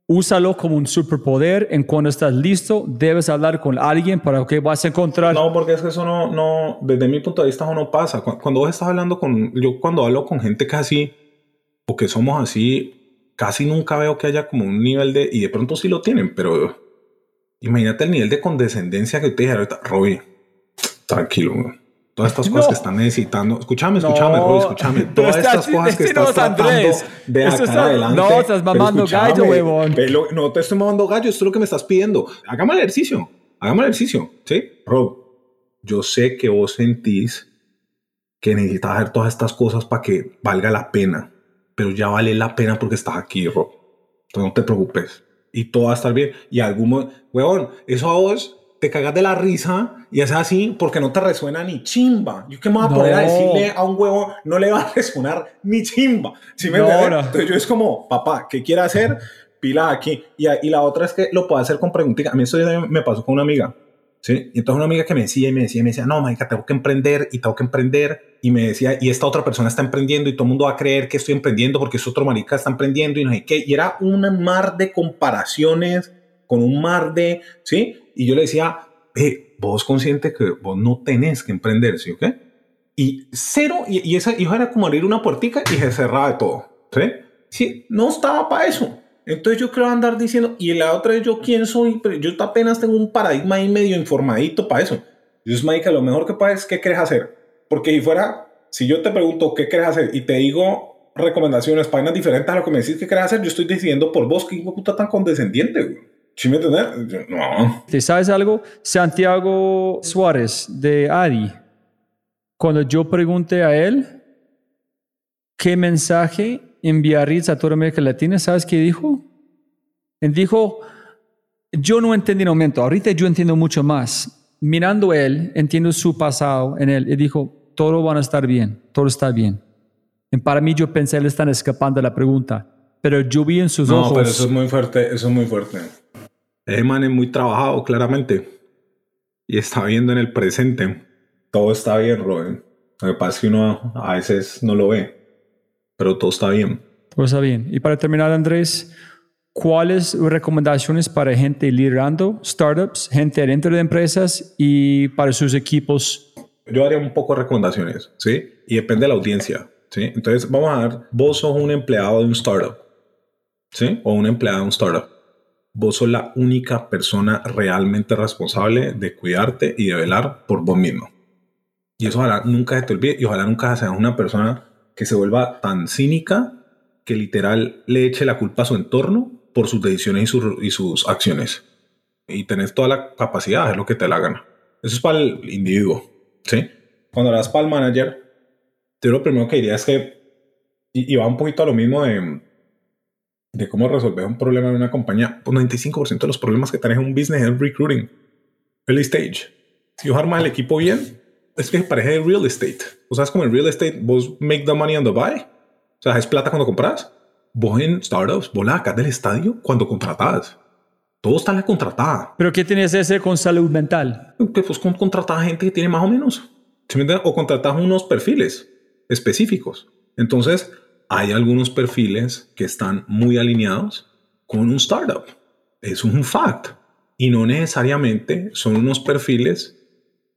úsalo 0.07 0.55
como 0.57 0.75
un 0.75 0.87
superpoder. 0.87 1.67
En 1.71 1.83
cuando 1.83 2.09
estás 2.09 2.33
listo, 2.33 2.85
debes 2.87 3.29
hablar 3.29 3.59
con 3.59 3.79
alguien 3.79 4.19
para 4.19 4.45
que 4.45 4.59
vas 4.59 4.83
a 4.85 4.89
encontrar. 4.89 5.33
No, 5.33 5.51
porque 5.53 5.73
es 5.73 5.81
que 5.81 5.89
eso 5.89 6.05
no, 6.05 6.31
no, 6.31 6.79
desde 6.81 7.07
mi 7.07 7.19
punto 7.19 7.41
de 7.41 7.47
vista, 7.47 7.65
eso 7.65 7.73
no 7.73 7.91
pasa. 7.91 8.21
Cuando 8.21 8.61
vos 8.61 8.69
estás 8.69 8.89
hablando 8.89 9.19
con, 9.19 9.53
yo 9.53 9.79
cuando 9.79 10.05
hablo 10.05 10.25
con 10.25 10.39
gente 10.39 10.67
casi, 10.67 11.13
o 11.85 11.95
que 11.95 12.07
somos 12.07 12.41
así, 12.41 13.31
casi 13.35 13.65
nunca 13.65 13.97
veo 13.97 14.17
que 14.17 14.27
haya 14.27 14.47
como 14.47 14.65
un 14.65 14.81
nivel 14.81 15.13
de, 15.13 15.29
y 15.31 15.41
de 15.41 15.49
pronto 15.49 15.75
sí 15.75 15.87
lo 15.87 16.01
tienen, 16.01 16.33
pero 16.35 16.77
imagínate 17.59 18.03
el 18.03 18.11
nivel 18.11 18.29
de 18.29 18.39
condescendencia 18.39 19.21
que 19.21 19.31
te 19.31 19.43
dije 19.43 19.55
Robbie, 19.83 20.21
tranquilo, 21.05 21.73
todas 22.13 22.31
estas 22.31 22.49
cosas 22.49 22.67
que 22.67 22.73
están 22.73 22.95
necesitando. 22.97 23.59
Escúchame, 23.59 23.99
escúchame, 23.99 24.37
no. 24.37 24.59
escúchame. 24.59 25.01
Todas 25.15 25.37
estas 25.37 25.67
cosas 25.67 25.95
que 25.95 26.03
estás 26.03 26.33
tratando 26.33 26.69
Andrés. 26.69 27.05
de 27.25 27.45
acá 27.45 27.63
está, 27.63 27.85
adelante. 27.85 28.15
No, 28.15 28.41
estás 28.41 28.63
mamando 28.63 29.05
gallo, 29.07 29.43
huevón. 29.45 29.95
no 30.31 30.51
te 30.51 30.59
estoy 30.59 30.77
mamando 30.77 31.07
gallo, 31.07 31.29
esto 31.29 31.43
es 31.43 31.45
lo 31.45 31.51
que 31.51 31.59
me 31.59 31.65
estás 31.65 31.83
pidiendo. 31.83 32.27
Hagamos 32.47 32.75
el 32.75 32.79
ejercicio. 32.79 33.29
Hagamos 33.59 33.83
el 33.83 33.89
ejercicio. 33.91 34.31
¿Sí? 34.45 34.63
Rob, 34.85 35.17
yo 35.81 36.03
sé 36.03 36.37
que 36.37 36.49
vos 36.49 36.73
sentís 36.73 37.49
que 38.39 38.55
necesitas 38.55 38.91
hacer 38.91 39.09
todas 39.11 39.33
estas 39.33 39.53
cosas 39.53 39.85
para 39.85 40.01
que 40.01 40.37
valga 40.43 40.69
la 40.69 40.91
pena. 40.91 41.31
Pero 41.75 41.91
ya 41.91 42.09
vale 42.09 42.35
la 42.35 42.55
pena 42.55 42.77
porque 42.77 42.95
estás 42.95 43.17
aquí, 43.17 43.47
Rob. 43.47 43.69
Entonces 44.27 44.49
no 44.49 44.53
te 44.53 44.63
preocupes. 44.63 45.23
Y 45.51 45.65
todo 45.65 45.85
va 45.85 45.91
a 45.91 45.95
estar 45.95 46.13
bien. 46.13 46.31
Y 46.51 46.59
algún... 46.59 47.09
Huevón, 47.31 47.69
eso 47.87 48.09
a 48.09 48.13
vos 48.13 48.57
te 48.83 48.89
cagas 48.89 49.13
de 49.13 49.21
la 49.21 49.33
risa 49.33 49.95
y 50.11 50.19
es 50.19 50.31
así 50.33 50.75
porque 50.77 50.99
no 50.99 51.13
te 51.13 51.21
resuena 51.21 51.63
ni 51.63 51.83
chimba. 51.83 52.45
Yo 52.49 52.59
que 52.59 52.67
me 52.69 52.79
voy 52.79 52.85
a 52.85 52.89
poner 52.89 53.13
a 53.13 53.19
decirle 53.19 53.71
a 53.73 53.81
un 53.81 53.95
huevo, 53.97 54.33
no 54.43 54.59
le 54.59 54.73
va 54.73 54.81
a 54.81 54.93
resonar 54.95 55.53
ni 55.63 55.83
chimba. 55.83 56.33
¿Sí 56.57 56.69
me 56.69 56.79
Entonces 56.79 57.47
yo 57.47 57.55
es 57.55 57.65
como, 57.65 58.09
papá, 58.09 58.45
¿qué 58.49 58.61
quiere 58.61 58.81
hacer? 58.81 59.17
Pila 59.61 59.89
aquí. 59.89 60.21
Y, 60.35 60.47
y 60.63 60.69
la 60.69 60.81
otra 60.81 61.05
es 61.05 61.13
que 61.13 61.29
lo 61.31 61.47
puede 61.47 61.61
hacer 61.61 61.79
con 61.79 61.93
preguntas. 61.93 62.25
A 62.27 62.35
mí 62.35 62.43
eso 62.43 62.57
me 62.89 63.01
pasó 63.03 63.23
con 63.23 63.33
una 63.33 63.43
amiga. 63.43 63.73
¿sí? 64.19 64.51
Y 64.53 64.59
entonces 64.59 64.75
una 64.75 64.83
amiga 64.85 65.05
que 65.05 65.13
me 65.13 65.21
decía 65.21 65.47
y 65.47 65.53
me 65.53 65.61
decía, 65.61 65.79
y 65.79 65.83
me 65.83 65.91
decía, 65.91 66.05
no, 66.05 66.19
marica, 66.19 66.49
tengo 66.49 66.65
que 66.65 66.73
emprender 66.73 67.29
y 67.31 67.39
tengo 67.39 67.55
que 67.55 67.63
emprender. 67.63 68.37
Y 68.41 68.51
me 68.51 68.67
decía, 68.67 68.97
y 68.99 69.09
esta 69.09 69.25
otra 69.25 69.45
persona 69.45 69.69
está 69.69 69.81
emprendiendo 69.81 70.29
y 70.29 70.33
todo 70.33 70.43
el 70.43 70.49
mundo 70.49 70.65
va 70.65 70.71
a 70.71 70.75
creer 70.75 71.07
que 71.07 71.15
estoy 71.15 71.35
emprendiendo 71.35 71.79
porque 71.79 71.95
es 71.95 72.05
otro 72.05 72.25
marica 72.25 72.57
está 72.57 72.69
emprendiendo 72.69 73.17
y 73.21 73.23
no 73.23 73.31
sé 73.31 73.45
qué. 73.45 73.63
Y 73.65 73.73
era 73.73 73.95
un 74.01 74.43
mar 74.43 74.75
de 74.75 74.91
comparaciones 74.91 76.11
con 76.47 76.63
un 76.63 76.81
mar 76.81 77.13
de, 77.13 77.41
¿sí? 77.63 78.11
Y 78.15 78.25
yo 78.25 78.35
le 78.35 78.41
decía, 78.41 78.79
eh, 79.15 79.55
vos 79.59 79.83
consciente 79.83 80.33
que 80.33 80.51
vos 80.61 80.77
no 80.77 81.01
tenés 81.03 81.43
que 81.43 81.51
emprender, 81.51 81.99
¿sí 81.99 82.11
o 82.11 82.17
qué? 82.17 82.35
Y 82.95 83.27
cero, 83.31 83.85
y, 83.87 84.07
y 84.07 84.15
esa 84.15 84.39
hija 84.39 84.55
era 84.55 84.69
como 84.71 84.85
abrir 84.85 85.05
una 85.05 85.21
puertica 85.21 85.63
y 85.71 85.77
se 85.77 85.91
cerraba 85.91 86.31
de 86.31 86.37
todo, 86.37 86.65
¿sí? 86.91 87.11
Sí, 87.49 87.85
no 87.89 88.09
estaba 88.09 88.49
para 88.49 88.67
eso. 88.67 88.99
Entonces 89.25 89.59
yo 89.59 89.71
creo 89.71 89.87
andar 89.87 90.17
diciendo, 90.17 90.55
y 90.59 90.73
la 90.73 90.93
otra 90.93 91.15
es 91.15 91.23
yo 91.23 91.39
quién 91.39 91.65
soy, 91.65 91.99
pero 92.03 92.15
yo 92.15 92.31
apenas 92.39 92.79
tengo 92.79 92.97
un 92.97 93.11
paradigma 93.11 93.55
ahí 93.55 93.69
medio 93.69 93.95
informadito 93.95 94.67
para 94.67 94.83
eso. 94.83 95.01
Yo 95.45 95.55
es 95.55 95.81
que 95.81 95.91
lo 95.91 96.01
mejor 96.01 96.25
que 96.25 96.33
puedes, 96.33 96.65
¿qué 96.65 96.79
quieres 96.79 96.99
hacer? 96.99 97.35
Porque 97.69 97.91
si 97.91 98.01
fuera, 98.01 98.47
si 98.69 98.87
yo 98.87 99.01
te 99.01 99.11
pregunto 99.11 99.53
qué 99.53 99.67
quieres 99.67 99.87
hacer 99.87 100.09
y 100.13 100.21
te 100.21 100.33
digo 100.33 101.11
recomendaciones, 101.15 101.87
páginas 101.87 102.13
diferentes 102.13 102.49
a 102.49 102.55
lo 102.55 102.63
que 102.63 102.71
me 102.71 102.79
decís 102.79 102.97
que 102.97 103.07
quieres 103.07 103.25
hacer, 103.25 103.41
yo 103.41 103.47
estoy 103.47 103.65
decidiendo 103.65 104.11
por 104.11 104.27
vos, 104.27 104.45
qué 104.45 104.57
puta 104.57 104.95
tan 104.95 105.07
condescendiente, 105.07 105.83
güey. 105.83 106.12
No. 107.29 107.83
¿Te 107.87 108.01
sabes 108.01 108.29
algo? 108.29 108.61
Santiago 108.81 109.99
Suárez 110.01 110.67
de 110.69 111.09
ADI, 111.09 111.51
cuando 112.57 112.81
yo 112.81 113.09
pregunté 113.09 113.63
a 113.63 113.75
él 113.75 114.21
qué 115.57 115.77
mensaje 115.77 116.61
enviarías 116.81 117.49
a 117.49 117.57
toda 117.57 117.73
América 117.73 118.01
Latina, 118.01 118.39
¿sabes 118.39 118.65
qué 118.65 118.77
dijo? 118.77 119.21
Él 120.19 120.33
dijo, 120.33 120.79
yo 121.71 122.01
no 122.01 122.13
entendí 122.13 122.43
en 122.43 122.47
el 122.47 122.53
momento, 122.53 122.81
ahorita 122.81 123.11
yo 123.11 123.27
entiendo 123.27 123.55
mucho 123.55 123.83
más. 123.83 124.39
Mirando 124.59 125.13
él, 125.13 125.51
entiendo 125.55 125.91
su 125.91 126.17
pasado 126.17 126.77
en 126.79 126.89
él, 126.89 127.09
y 127.09 127.15
dijo, 127.15 127.73
todo 127.75 128.03
va 128.03 128.15
a 128.15 128.19
estar 128.19 128.47
bien, 128.47 128.81
todo 128.91 129.07
está 129.07 129.31
bien. 129.31 129.61
Y 130.31 130.37
para 130.37 130.61
mí 130.61 130.73
yo 130.73 130.91
pensé, 130.91 131.19
le 131.19 131.27
están 131.27 131.49
escapando 131.49 131.97
de 131.97 132.03
la 132.03 132.15
pregunta, 132.15 132.72
pero 133.03 133.19
yo 133.19 133.43
vi 133.43 133.59
en 133.59 133.67
sus 133.67 133.89
ojos... 133.89 134.11
No, 134.11 134.15
pero 134.15 134.29
eso 134.29 134.45
es 134.45 134.49
muy 134.49 134.69
fuerte, 134.69 135.13
eso 135.13 135.27
es 135.27 135.33
muy 135.33 135.45
fuerte. 135.45 135.77
Ese 136.65 136.83
man 136.85 137.03
es 137.03 137.09
muy 137.09 137.29
trabajado, 137.33 137.83
claramente. 137.83 138.61
Y 139.45 139.57
está 139.57 139.83
viendo 139.83 140.13
en 140.13 140.19
el 140.19 140.31
presente. 140.31 141.05
Todo 141.51 141.73
está 141.73 141.97
bien, 141.97 142.23
Robin. 142.23 142.63
Lo 143.01 143.09
que 143.09 143.13
pasa 143.15 143.31
es 143.31 143.41
que 143.41 143.47
uno 143.47 143.91
a 143.93 144.13
veces 144.13 144.63
no 144.63 144.73
lo 144.73 144.87
ve. 144.87 145.17
Pero 145.97 146.17
todo 146.17 146.29
está 146.29 146.49
bien. 146.49 146.79
Todo 147.13 147.25
está 147.25 147.41
bien. 147.41 147.67
Y 147.71 147.81
para 147.81 147.97
terminar, 147.97 148.31
Andrés, 148.31 148.95
¿cuáles 149.51 150.17
recomendaciones 150.17 151.09
para 151.09 151.35
gente 151.35 151.69
liderando 151.73 152.39
startups, 152.41 153.09
gente 153.11 153.45
dentro 153.45 153.75
de 153.75 153.81
empresas 153.81 154.55
y 154.57 155.09
para 155.09 155.33
sus 155.33 155.53
equipos? 155.55 156.33
Yo 156.67 156.85
haría 156.85 156.99
un 156.99 157.13
poco 157.13 157.35
de 157.35 157.41
recomendaciones, 157.41 158.11
¿sí? 158.17 158.49
Y 158.65 158.77
depende 158.77 159.01
de 159.01 159.07
la 159.09 159.15
audiencia, 159.15 159.69
¿sí? 159.89 160.03
Entonces, 160.15 160.49
vamos 160.49 160.69
a 160.69 160.87
ver, 160.87 160.99
vos 161.11 161.39
sos 161.39 161.59
un 161.59 161.69
empleado 161.69 162.19
de 162.19 162.25
un 162.27 162.31
startup, 162.31 162.77
¿sí? 163.73 163.99
O 164.03 164.13
un 164.13 164.27
empleado 164.27 164.59
de 164.59 164.63
un 164.63 164.69
startup 164.69 165.13
vos 165.73 165.97
sos 165.97 166.09
la 166.09 166.31
única 166.35 166.89
persona 166.89 167.41
realmente 167.43 168.15
responsable 168.15 168.93
de 168.93 169.15
cuidarte 169.15 169.73
y 169.77 169.87
de 169.87 169.95
velar 169.95 170.45
por 170.45 170.63
vos 170.63 170.77
mismo. 170.77 171.09
Y 171.97 172.07
eso 172.07 172.19
ojalá 172.19 172.43
nunca 172.45 172.79
se 172.79 172.85
te 172.85 172.93
olvide 172.93 173.17
y 173.19 173.25
ojalá 173.25 173.45
nunca 173.45 173.75
seas 173.75 173.91
una 173.91 174.15
persona 174.15 174.65
que 174.95 175.05
se 175.05 175.15
vuelva 175.15 175.59
tan 175.61 175.87
cínica 175.87 176.53
que 177.05 177.15
literal 177.15 177.83
le 177.87 178.05
eche 178.05 178.25
la 178.25 178.37
culpa 178.37 178.61
a 178.61 178.65
su 178.65 178.75
entorno 178.75 179.31
por 179.53 179.67
sus 179.67 179.81
decisiones 179.81 180.23
y, 180.23 180.27
sus, 180.27 180.63
y 180.63 180.71
sus 180.71 181.07
acciones. 181.07 181.63
Y 182.27 182.45
tenés 182.45 182.73
toda 182.73 182.87
la 182.87 183.15
capacidad 183.15 183.61
de 183.61 183.65
hacer 183.65 183.77
lo 183.77 183.85
que 183.85 183.95
te 183.95 184.07
la 184.07 184.19
gana. 184.19 184.45
Eso 184.81 184.95
es 184.95 185.01
para 185.01 185.19
el 185.19 185.49
individuo. 185.49 186.03
¿sí? 186.43 186.69
Cuando 187.11 187.31
eras 187.31 187.49
para 187.49 187.65
el 187.65 187.71
manager, 187.71 188.23
yo 189.01 189.11
lo 189.11 189.23
primero 189.23 189.47
que 189.47 189.57
diría 189.57 189.75
es 189.75 189.85
que, 189.85 190.21
y, 190.93 191.13
y 191.13 191.15
va 191.15 191.27
un 191.27 191.37
poquito 191.37 191.63
a 191.63 191.65
lo 191.65 191.73
mismo 191.73 192.03
de 192.03 192.41
de 193.53 193.69
cómo 193.69 193.87
resolver 193.87 194.25
un 194.25 194.37
problema 194.37 194.69
en 194.69 194.75
una 194.75 194.89
compañía, 194.89 195.41
pues 195.43 195.55
95% 195.55 196.19
de 196.19 196.27
los 196.27 196.39
problemas 196.39 196.71
que 196.71 196.79
tenés 196.79 196.97
en 196.97 197.05
un 197.05 197.13
business 197.13 197.43
es 197.43 197.59
recruiting, 197.59 198.09
early 198.87 199.01
stage. 199.03 199.53
Si 199.97 200.09
vos 200.09 200.17
armas 200.17 200.41
el 200.41 200.47
equipo 200.47 200.77
bien, 200.77 201.21
es 201.55 201.69
que 201.69 201.79
parece 201.83 202.19
real 202.19 202.45
estate. 202.45 202.79
O 203.09 203.15
sea, 203.15 203.23
es 203.23 203.31
como 203.31 203.43
en 203.43 203.53
real 203.53 203.67
estate, 203.67 203.99
vos 204.01 204.35
make 204.39 204.63
the 204.65 204.73
money 204.73 204.97
on 204.97 205.03
the 205.03 205.11
buy. 205.11 205.35
O 205.39 206.01
sea, 206.01 206.17
es 206.17 206.25
plata 206.25 206.49
cuando 206.49 206.65
compras. 206.65 207.11
Vos 207.53 207.79
en 207.79 208.01
startups, 208.03 208.51
vos 208.51 208.65
la 208.65 208.77
sacás 208.77 208.95
del 208.95 209.05
estadio 209.05 209.61
cuando 209.61 209.87
contratás. 209.87 210.57
Todo 211.21 211.37
está 211.37 211.51
en 211.51 211.57
la 211.57 211.65
contratada. 211.65 212.33
¿Pero 212.37 212.51
qué 212.51 212.65
tienes 212.65 212.95
hacer 212.95 213.21
con 213.21 213.37
salud 213.37 213.69
mental? 213.69 214.35
Que 214.53 214.63
pues 214.63 214.79
con 214.79 214.93
contratar 214.93 215.45
gente 215.45 215.67
que 215.67 215.71
tiene 215.71 215.89
más 215.89 216.03
o 216.03 216.07
menos. 216.07 216.49
O 217.23 217.33
contratas 217.33 217.75
unos 217.75 218.03
perfiles 218.03 218.69
específicos. 219.07 219.87
Entonces, 220.17 220.71
hay 221.15 221.31
algunos 221.31 221.69
perfiles 221.69 222.51
que 222.55 222.65
están 222.65 223.05
muy 223.07 223.37
alineados 223.37 224.07
con 224.47 224.61
un 224.61 224.77
startup. 224.77 225.25
Es 225.81 226.03
un 226.03 226.23
fact. 226.23 226.69
Y 227.17 227.29
no 227.29 227.45
necesariamente 227.45 228.49
son 228.53 228.77
unos 228.77 228.99
perfiles 228.99 229.79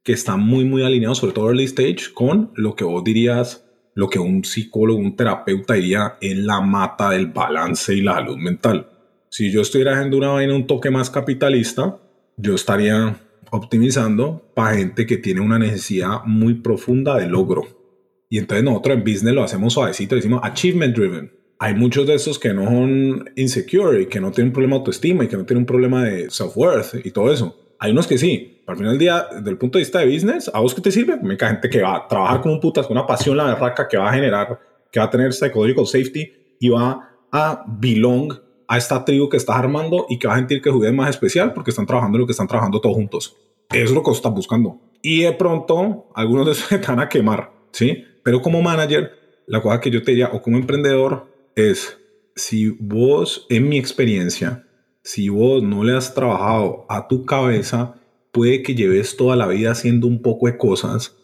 que 0.03 0.13
están 0.13 0.41
muy, 0.41 0.65
muy 0.67 0.83
alineados, 0.83 1.19
sobre 1.19 1.33
todo 1.33 1.49
early 1.49 1.65
stage, 1.65 2.13
con 2.13 2.53
lo 2.55 2.77
que 2.77 2.85
vos 2.85 3.03
dirías, 3.03 3.65
lo 3.95 4.11
que 4.11 4.19
un 4.19 4.45
psicólogo, 4.45 5.01
un 5.01 5.17
terapeuta 5.17 5.75
diría 5.75 6.19
en 6.21 6.47
la 6.47 6.61
mata 6.61 7.11
del 7.11 7.29
balance 7.29 7.95
y 7.95 8.03
la 8.03 8.17
salud 8.17 8.37
mental. 8.37 8.91
Si 9.31 9.51
yo 9.51 9.63
estuviera 9.63 9.95
haciendo 9.95 10.19
una 10.19 10.29
vaina 10.29 10.55
un 10.55 10.67
toque 10.67 10.91
más 10.91 11.09
capitalista, 11.09 11.99
yo 12.37 12.55
estaría 12.55 13.17
optimizando 13.51 14.53
para 14.55 14.77
gente 14.77 15.07
que 15.07 15.17
tiene 15.17 15.41
una 15.41 15.59
necesidad 15.59 16.23
muy 16.27 16.55
profunda 16.55 17.17
de 17.17 17.29
logro. 17.29 17.86
Y 18.29 18.39
entonces 18.39 18.65
nosotros 18.65 18.97
en 18.97 19.05
business 19.05 19.35
lo 19.35 19.43
hacemos 19.43 19.73
suavecito, 19.73 20.15
decimos 20.15 20.41
achievement 20.43 20.97
driven. 20.97 21.33
Hay 21.59 21.75
muchos 21.75 22.07
de 22.07 22.15
esos 22.15 22.39
que 22.39 22.53
no 22.53 22.65
son 22.65 23.31
insecure 23.37 24.03
y 24.03 24.07
que 24.07 24.21
no 24.21 24.31
tienen 24.31 24.49
un 24.49 24.53
problema 24.53 24.75
de 24.75 24.79
autoestima 24.81 25.25
y 25.25 25.29
que 25.29 25.37
no 25.37 25.47
tienen 25.47 25.63
un 25.63 25.67
problema 25.67 26.05
de 26.05 26.29
self-worth 26.29 27.01
y 27.05 27.11
todo 27.13 27.33
eso. 27.33 27.57
Hay 27.79 27.93
unos 27.93 28.07
que 28.07 28.19
sí. 28.19 28.63
Al 28.67 28.77
final 28.77 28.93
del 28.93 28.99
día, 28.99 29.27
desde 29.33 29.51
el 29.51 29.59
punto 29.59 29.79
de 29.79 29.85
vista 29.85 30.01
de 30.01 30.07
business, 30.07 30.51
¿a 30.53 30.61
vos 30.61 30.75
qué 30.75 30.81
te 30.81 30.91
sirve? 30.91 31.17
Me 31.23 31.37
cae 31.37 31.51
gente 31.51 31.71
que 31.71 31.83
va 31.83 31.97
a 31.97 32.09
trabajar 32.09 32.41
con 32.43 32.53
un 32.53 32.61
putas, 32.61 32.87
con 32.87 32.97
una 32.97 33.07
pasión, 33.07 33.37
la 33.37 33.45
berraca, 33.45 33.87
que 33.87 33.97
va 33.97 34.11
a 34.11 34.13
generar, 34.13 34.59
que 34.91 34.99
va 34.99 35.07
a 35.07 35.11
tener 35.11 35.33
psychological 35.33 35.87
safety 35.87 36.33
y 36.59 36.69
va 36.69 37.09
a 37.31 37.65
belong 37.67 38.33
a 38.69 38.77
esta 38.77 39.05
tribu 39.05 39.29
que 39.29 39.37
estás 39.37 39.57
armando 39.57 40.07
y 40.09 40.19
que 40.19 40.27
va 40.27 40.35
a 40.35 40.39
sentir 40.39 40.61
que 40.61 40.71
es 40.71 40.93
más 40.93 41.11
especial 41.11 41.53
porque 41.53 41.71
están 41.71 41.87
trabajando 41.87 42.19
lo 42.19 42.27
que 42.27 42.33
están 42.33 42.49
trabajando 42.49 42.81
todos 42.81 42.97
juntos. 42.97 43.37
Eso 43.71 43.85
es 43.85 43.91
lo 43.93 44.03
que 44.03 44.11
estás 44.11 44.33
buscando. 44.33 44.81
Y 45.03 45.23
de 45.23 45.33
pronto, 45.33 46.09
algunos 46.15 46.47
de 46.47 46.53
esos 46.53 46.69
te 46.69 46.79
van 46.79 47.01
a 47.01 47.09
quemar, 47.09 47.53
¿sí? 47.73 48.05
Pero 48.27 48.43
como 48.43 48.61
manager, 48.61 49.13
la 49.47 49.63
cosa 49.63 49.81
que 49.81 49.89
yo 49.89 50.03
te 50.03 50.11
diría, 50.11 50.31
o 50.33 50.43
como 50.43 50.57
emprendedor, 50.57 51.33
es 51.55 51.97
si 52.35 52.71
vos, 52.71 53.47
en 53.51 53.69
mi 53.69 53.79
experiencia, 53.79 54.67
si 55.05 55.29
vos 55.29 55.63
no 55.63 55.85
le 55.85 55.97
has 55.97 56.13
trabajado 56.13 56.87
a 56.89 57.07
tu 57.07 57.25
cabeza, 57.25 58.01
puede 58.33 58.65
que 58.65 58.75
lleves 58.75 59.17
toda 59.17 59.37
la 59.37 59.47
vida 59.47 59.71
haciendo 59.71 60.09
un 60.09 60.23
poco 60.23 60.49
de 60.49 60.59
cosas 60.59 61.17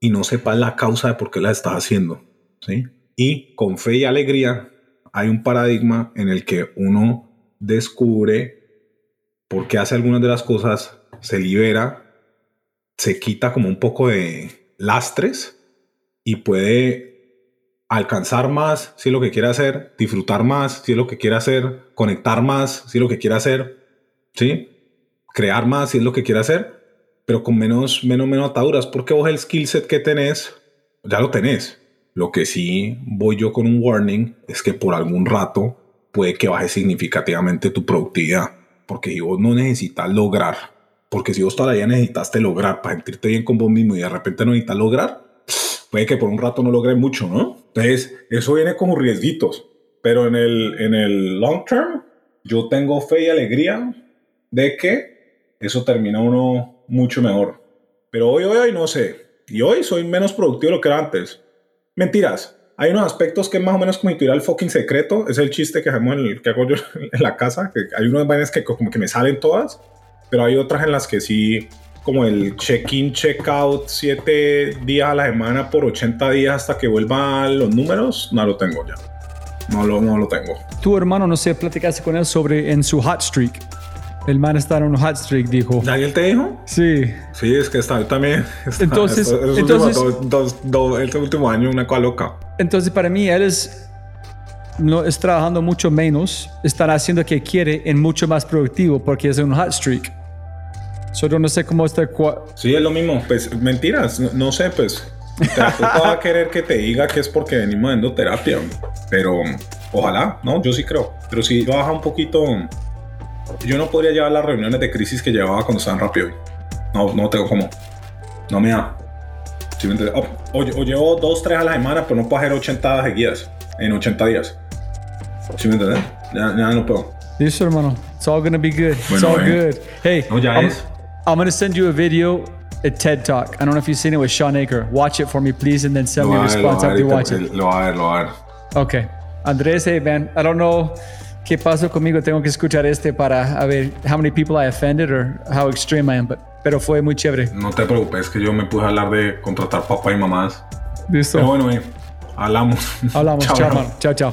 y 0.00 0.08
no 0.08 0.24
sepas 0.24 0.56
la 0.56 0.74
causa 0.74 1.08
de 1.08 1.14
por 1.16 1.30
qué 1.30 1.42
las 1.42 1.58
estás 1.58 1.74
haciendo. 1.74 2.22
¿sí? 2.62 2.86
Y 3.14 3.54
con 3.54 3.76
fe 3.76 3.96
y 3.96 4.04
alegría 4.04 4.70
hay 5.12 5.28
un 5.28 5.42
paradigma 5.42 6.14
en 6.16 6.30
el 6.30 6.46
que 6.46 6.70
uno 6.76 7.30
descubre 7.58 8.94
por 9.48 9.68
qué 9.68 9.76
hace 9.76 9.96
algunas 9.96 10.22
de 10.22 10.28
las 10.28 10.42
cosas, 10.42 10.98
se 11.20 11.38
libera, 11.38 12.10
se 12.96 13.20
quita 13.20 13.52
como 13.52 13.68
un 13.68 13.78
poco 13.78 14.08
de 14.08 14.72
lastres 14.78 15.57
y 16.24 16.36
puede 16.36 17.08
alcanzar 17.88 18.48
más 18.48 18.92
si 18.96 19.08
es 19.08 19.12
lo 19.12 19.20
que 19.20 19.30
quiere 19.30 19.48
hacer, 19.48 19.94
disfrutar 19.98 20.44
más 20.44 20.82
si 20.84 20.92
es 20.92 20.98
lo 20.98 21.06
que 21.06 21.16
quiere 21.16 21.36
hacer, 21.36 21.90
conectar 21.94 22.42
más 22.42 22.84
si 22.86 22.98
es 22.98 23.02
lo 23.02 23.08
que 23.08 23.18
quiere 23.18 23.36
hacer, 23.36 23.86
¿sí? 24.34 24.68
Crear 25.32 25.66
más 25.66 25.90
si 25.90 25.98
es 25.98 26.04
lo 26.04 26.12
que 26.12 26.22
quiere 26.22 26.40
hacer, 26.40 26.78
pero 27.24 27.42
con 27.42 27.58
menos, 27.58 28.04
menos, 28.04 28.26
menos 28.26 28.50
ataduras, 28.50 28.86
porque 28.86 29.14
vos 29.14 29.28
el 29.28 29.38
skill 29.38 29.66
set 29.66 29.86
que 29.86 29.98
tenés, 29.98 30.54
ya 31.04 31.20
lo 31.20 31.30
tenés. 31.30 31.80
Lo 32.14 32.32
que 32.32 32.46
sí 32.46 32.98
voy 33.02 33.36
yo 33.36 33.52
con 33.52 33.66
un 33.66 33.80
warning 33.82 34.34
es 34.48 34.62
que 34.62 34.74
por 34.74 34.94
algún 34.94 35.24
rato 35.24 35.76
puede 36.12 36.34
que 36.34 36.48
baje 36.48 36.68
significativamente 36.68 37.70
tu 37.70 37.86
productividad, 37.86 38.50
porque 38.86 39.12
si 39.12 39.20
vos 39.20 39.38
no 39.38 39.54
necesitas 39.54 40.10
lograr, 40.10 40.56
porque 41.08 41.32
si 41.32 41.42
vos 41.42 41.54
todavía 41.54 41.86
necesitaste 41.86 42.40
lograr 42.40 42.82
para 42.82 42.96
sentirte 42.96 43.28
bien 43.28 43.44
con 43.44 43.56
vos 43.56 43.70
mismo 43.70 43.94
y 43.94 44.00
de 44.00 44.08
repente 44.08 44.44
no 44.44 44.52
necesitas 44.52 44.76
lograr, 44.76 45.27
puede 45.90 46.06
que 46.06 46.16
por 46.16 46.28
un 46.28 46.38
rato 46.38 46.62
no 46.62 46.70
logre 46.70 46.94
mucho, 46.94 47.28
¿no? 47.28 47.56
Entonces, 47.68 48.14
eso 48.30 48.54
viene 48.54 48.76
como 48.76 48.96
riesguitos. 48.96 49.66
Pero 50.02 50.26
en 50.26 50.36
el, 50.36 50.76
en 50.80 50.94
el 50.94 51.40
long 51.40 51.64
term, 51.64 52.02
yo 52.44 52.68
tengo 52.68 53.00
fe 53.00 53.24
y 53.24 53.28
alegría 53.28 53.94
de 54.50 54.76
que 54.76 55.54
eso 55.60 55.84
termina 55.84 56.20
uno 56.20 56.84
mucho 56.86 57.20
mejor. 57.20 57.60
Pero 58.10 58.30
hoy, 58.30 58.44
hoy, 58.44 58.56
hoy 58.56 58.72
no 58.72 58.86
sé. 58.86 59.26
Y 59.48 59.62
hoy 59.62 59.82
soy 59.82 60.04
menos 60.04 60.32
productivo 60.32 60.70
de 60.70 60.76
lo 60.76 60.80
que 60.80 60.88
era 60.88 60.98
antes. 60.98 61.40
Mentiras. 61.96 62.54
Hay 62.76 62.92
unos 62.92 63.06
aspectos 63.06 63.48
que 63.48 63.58
más 63.58 63.74
o 63.74 63.78
menos 63.78 63.98
como 63.98 64.12
intuir 64.12 64.30
el 64.30 64.40
fucking 64.40 64.70
secreto. 64.70 65.26
Es 65.28 65.38
el 65.38 65.50
chiste 65.50 65.82
que, 65.82 65.90
hacemos 65.90 66.14
en 66.14 66.20
el, 66.20 66.42
que 66.42 66.50
hago 66.50 66.66
yo 66.68 66.76
en 67.12 67.22
la 67.22 67.36
casa. 67.36 67.72
Que 67.74 67.88
hay 67.96 68.06
unas 68.06 68.26
vainas 68.26 68.50
que 68.50 68.62
como 68.62 68.90
que 68.90 68.98
me 68.98 69.08
salen 69.08 69.40
todas. 69.40 69.80
Pero 70.30 70.44
hay 70.44 70.56
otras 70.56 70.84
en 70.84 70.92
las 70.92 71.06
que 71.08 71.20
sí 71.20 71.68
como 72.08 72.24
el 72.24 72.56
check-in, 72.56 73.12
check-out, 73.12 73.82
siete 73.88 74.78
días 74.82 75.10
a 75.10 75.14
la 75.14 75.26
semana 75.26 75.68
por 75.68 75.84
80 75.84 76.30
días 76.30 76.54
hasta 76.54 76.78
que 76.78 76.88
vuelvan 76.88 77.58
los 77.58 77.74
números, 77.74 78.30
no 78.32 78.46
lo 78.46 78.56
tengo 78.56 78.82
ya. 78.86 78.94
No 79.68 79.86
lo, 79.86 80.00
no 80.00 80.16
lo 80.16 80.26
tengo. 80.26 80.54
Tu 80.80 80.96
hermano, 80.96 81.26
no 81.26 81.36
sé, 81.36 81.54
platicaste 81.54 82.02
con 82.02 82.16
él 82.16 82.24
sobre 82.24 82.72
en 82.72 82.82
su 82.82 83.02
hot 83.02 83.20
streak. 83.20 83.60
El 84.26 84.38
man 84.38 84.56
está 84.56 84.78
en 84.78 84.84
un 84.84 84.96
hot 84.96 85.16
streak, 85.16 85.48
dijo. 85.50 85.82
¿Daniel 85.84 86.14
te 86.14 86.22
dijo? 86.22 86.58
Sí. 86.64 87.12
Sí, 87.34 87.54
es 87.54 87.68
que 87.68 87.76
está, 87.76 88.00
yo 88.00 88.06
también. 88.06 88.42
Está, 88.66 88.84
entonces, 88.84 89.28
estos, 89.30 89.58
entonces 89.58 89.96
dos, 90.30 90.56
dos, 90.64 91.00
este 91.02 91.18
último 91.18 91.50
año, 91.50 91.68
una 91.68 91.86
cosa 91.86 92.00
loca. 92.00 92.36
Entonces, 92.56 92.90
para 92.90 93.10
mí, 93.10 93.28
él 93.28 93.42
es, 93.42 93.86
no 94.78 95.04
es 95.04 95.18
trabajando 95.18 95.60
mucho 95.60 95.90
menos, 95.90 96.48
estará 96.64 96.94
haciendo 96.94 97.22
que 97.26 97.42
quiere 97.42 97.82
en 97.84 98.00
mucho 98.00 98.26
más 98.26 98.46
productivo 98.46 98.98
porque 98.98 99.28
es 99.28 99.36
un 99.36 99.54
hot 99.54 99.72
streak. 99.72 100.17
Solo 101.12 101.38
no 101.38 101.48
sé 101.48 101.64
cómo 101.64 101.84
está. 101.86 102.08
Sí, 102.54 102.74
es 102.74 102.80
lo 102.80 102.90
mismo. 102.90 103.22
Pues 103.26 103.54
mentiras, 103.54 104.20
no, 104.20 104.30
no 104.34 104.52
sé, 104.52 104.70
pues. 104.70 105.06
Terapeuta 105.54 106.00
va 106.00 106.12
a 106.12 106.20
querer 106.20 106.50
que 106.50 106.62
te 106.62 106.74
diga 106.74 107.06
que 107.06 107.20
es 107.20 107.28
porque 107.28 107.56
venimos 107.56 107.90
dando 107.90 108.12
terapia. 108.12 108.58
Pero 109.10 109.40
ojalá, 109.92 110.38
¿no? 110.42 110.60
Yo 110.62 110.72
sí 110.72 110.84
creo. 110.84 111.12
Pero 111.30 111.42
si 111.42 111.64
baja 111.64 111.92
un 111.92 112.00
poquito. 112.00 112.44
Yo 113.64 113.78
no 113.78 113.90
podría 113.90 114.10
llevar 114.10 114.32
las 114.32 114.44
reuniones 114.44 114.78
de 114.78 114.90
crisis 114.90 115.22
que 115.22 115.30
llevaba 115.30 115.62
cuando 115.64 115.78
estaban 115.78 116.00
rápido. 116.00 116.28
No, 116.92 117.14
no 117.14 117.30
tengo 117.30 117.48
cómo. 117.48 117.68
No 118.50 118.60
me 118.60 118.70
da. 118.70 118.96
¿Sí 119.78 119.86
me 119.86 119.94
o, 120.10 120.18
o, 120.52 120.58
o, 120.60 120.84
llevo 120.84 121.16
dos, 121.16 121.42
tres 121.42 121.58
a 121.58 121.64
la 121.64 121.72
semana, 121.74 122.04
pero 122.06 122.20
no 122.20 122.28
puedo 122.28 122.40
hacer 122.42 122.52
80 122.52 123.04
seguidas 123.04 123.48
en 123.78 123.92
80 123.92 124.26
días. 124.26 124.58
¿Sí 125.56 125.68
me 125.68 125.74
entiendes? 125.74 126.00
Ya, 126.34 126.54
ya 126.56 126.70
no 126.72 126.84
puedo. 126.84 127.12
Listo, 127.38 127.64
hermano. 127.64 127.94
It's 128.16 128.26
all 128.26 128.42
gonna 128.42 128.58
be 128.58 128.70
good. 128.70 128.96
It's 128.96 129.08
Bueno, 129.10 129.28
all 129.28 129.40
eh. 129.46 129.66
good. 129.66 129.76
Hey, 130.02 130.24
No, 130.28 130.38
ya 130.38 130.54
I'm, 130.54 130.66
es. 130.66 130.84
I'm 131.28 131.36
gonna 131.36 131.50
send 131.50 131.76
you 131.76 131.88
a 131.88 131.92
video, 131.92 132.44
a 132.84 132.90
TED 132.90 133.24
Talk. 133.24 133.56
I 133.60 133.64
don't 133.64 133.74
know 133.74 133.78
if 133.78 133.86
you've 133.88 133.98
seen 133.98 134.14
it 134.14 134.16
with 134.16 134.30
Sean 134.30 134.54
Aker. 134.54 134.90
Watch 134.90 135.20
it 135.20 135.26
for 135.28 135.40
me, 135.40 135.52
please, 135.52 135.84
and 135.84 135.94
then 135.94 136.06
send 136.06 136.28
me 136.30 136.36
a 136.36 136.38
Lo 136.38 136.44
response 136.44 136.82
after 136.82 136.98
you 136.98 137.06
watch 137.06 137.30
it. 137.32 137.52
lo 137.54 137.66
va 137.66 137.82
a 137.82 137.84
ver, 137.92 137.96
lo 137.96 138.04
va 138.04 138.20
a 138.20 138.24
ver. 138.24 138.32
Okay. 138.82 139.06
Andrés, 139.44 139.84
hey, 139.84 140.00
man. 140.00 140.30
I 140.36 140.42
don't 140.42 140.56
know 140.56 140.94
qué 141.44 141.58
pasó 141.58 141.90
conmigo. 141.90 142.22
Tengo 142.22 142.40
que 142.42 142.48
escuchar 142.48 142.86
este 142.86 143.12
para 143.12 143.60
a 143.60 143.66
ver 143.66 143.90
how 144.06 144.16
many 144.16 144.30
people 144.30 144.56
I 144.56 144.66
offended 144.68 145.10
or 145.10 145.40
how 145.52 145.68
extreme 145.68 146.08
I 146.08 146.16
am. 146.16 146.26
But, 146.26 146.38
pero 146.64 146.80
fue 146.80 147.02
muy 147.02 147.14
chévere. 147.14 147.50
No 147.54 147.70
te 147.72 147.84
preocupes, 147.84 148.30
que 148.30 148.40
yo 148.40 148.52
me 148.52 148.64
puse 148.64 148.84
a 148.84 148.88
hablar 148.88 149.10
de 149.10 149.40
contratar 149.42 149.82
papá 149.86 150.12
y 150.12 150.16
mamás. 150.16 150.62
Listo. 151.10 151.38
Pero 151.38 151.48
bueno, 151.48 151.70
eh, 151.70 151.82
hablamos. 152.36 152.78
Hablamos. 153.14 153.44
Chao, 153.46 153.54
Chao, 153.56 153.68
bro. 153.68 153.78
hermano. 153.78 153.94
Chao, 154.00 154.14
chao. 154.14 154.32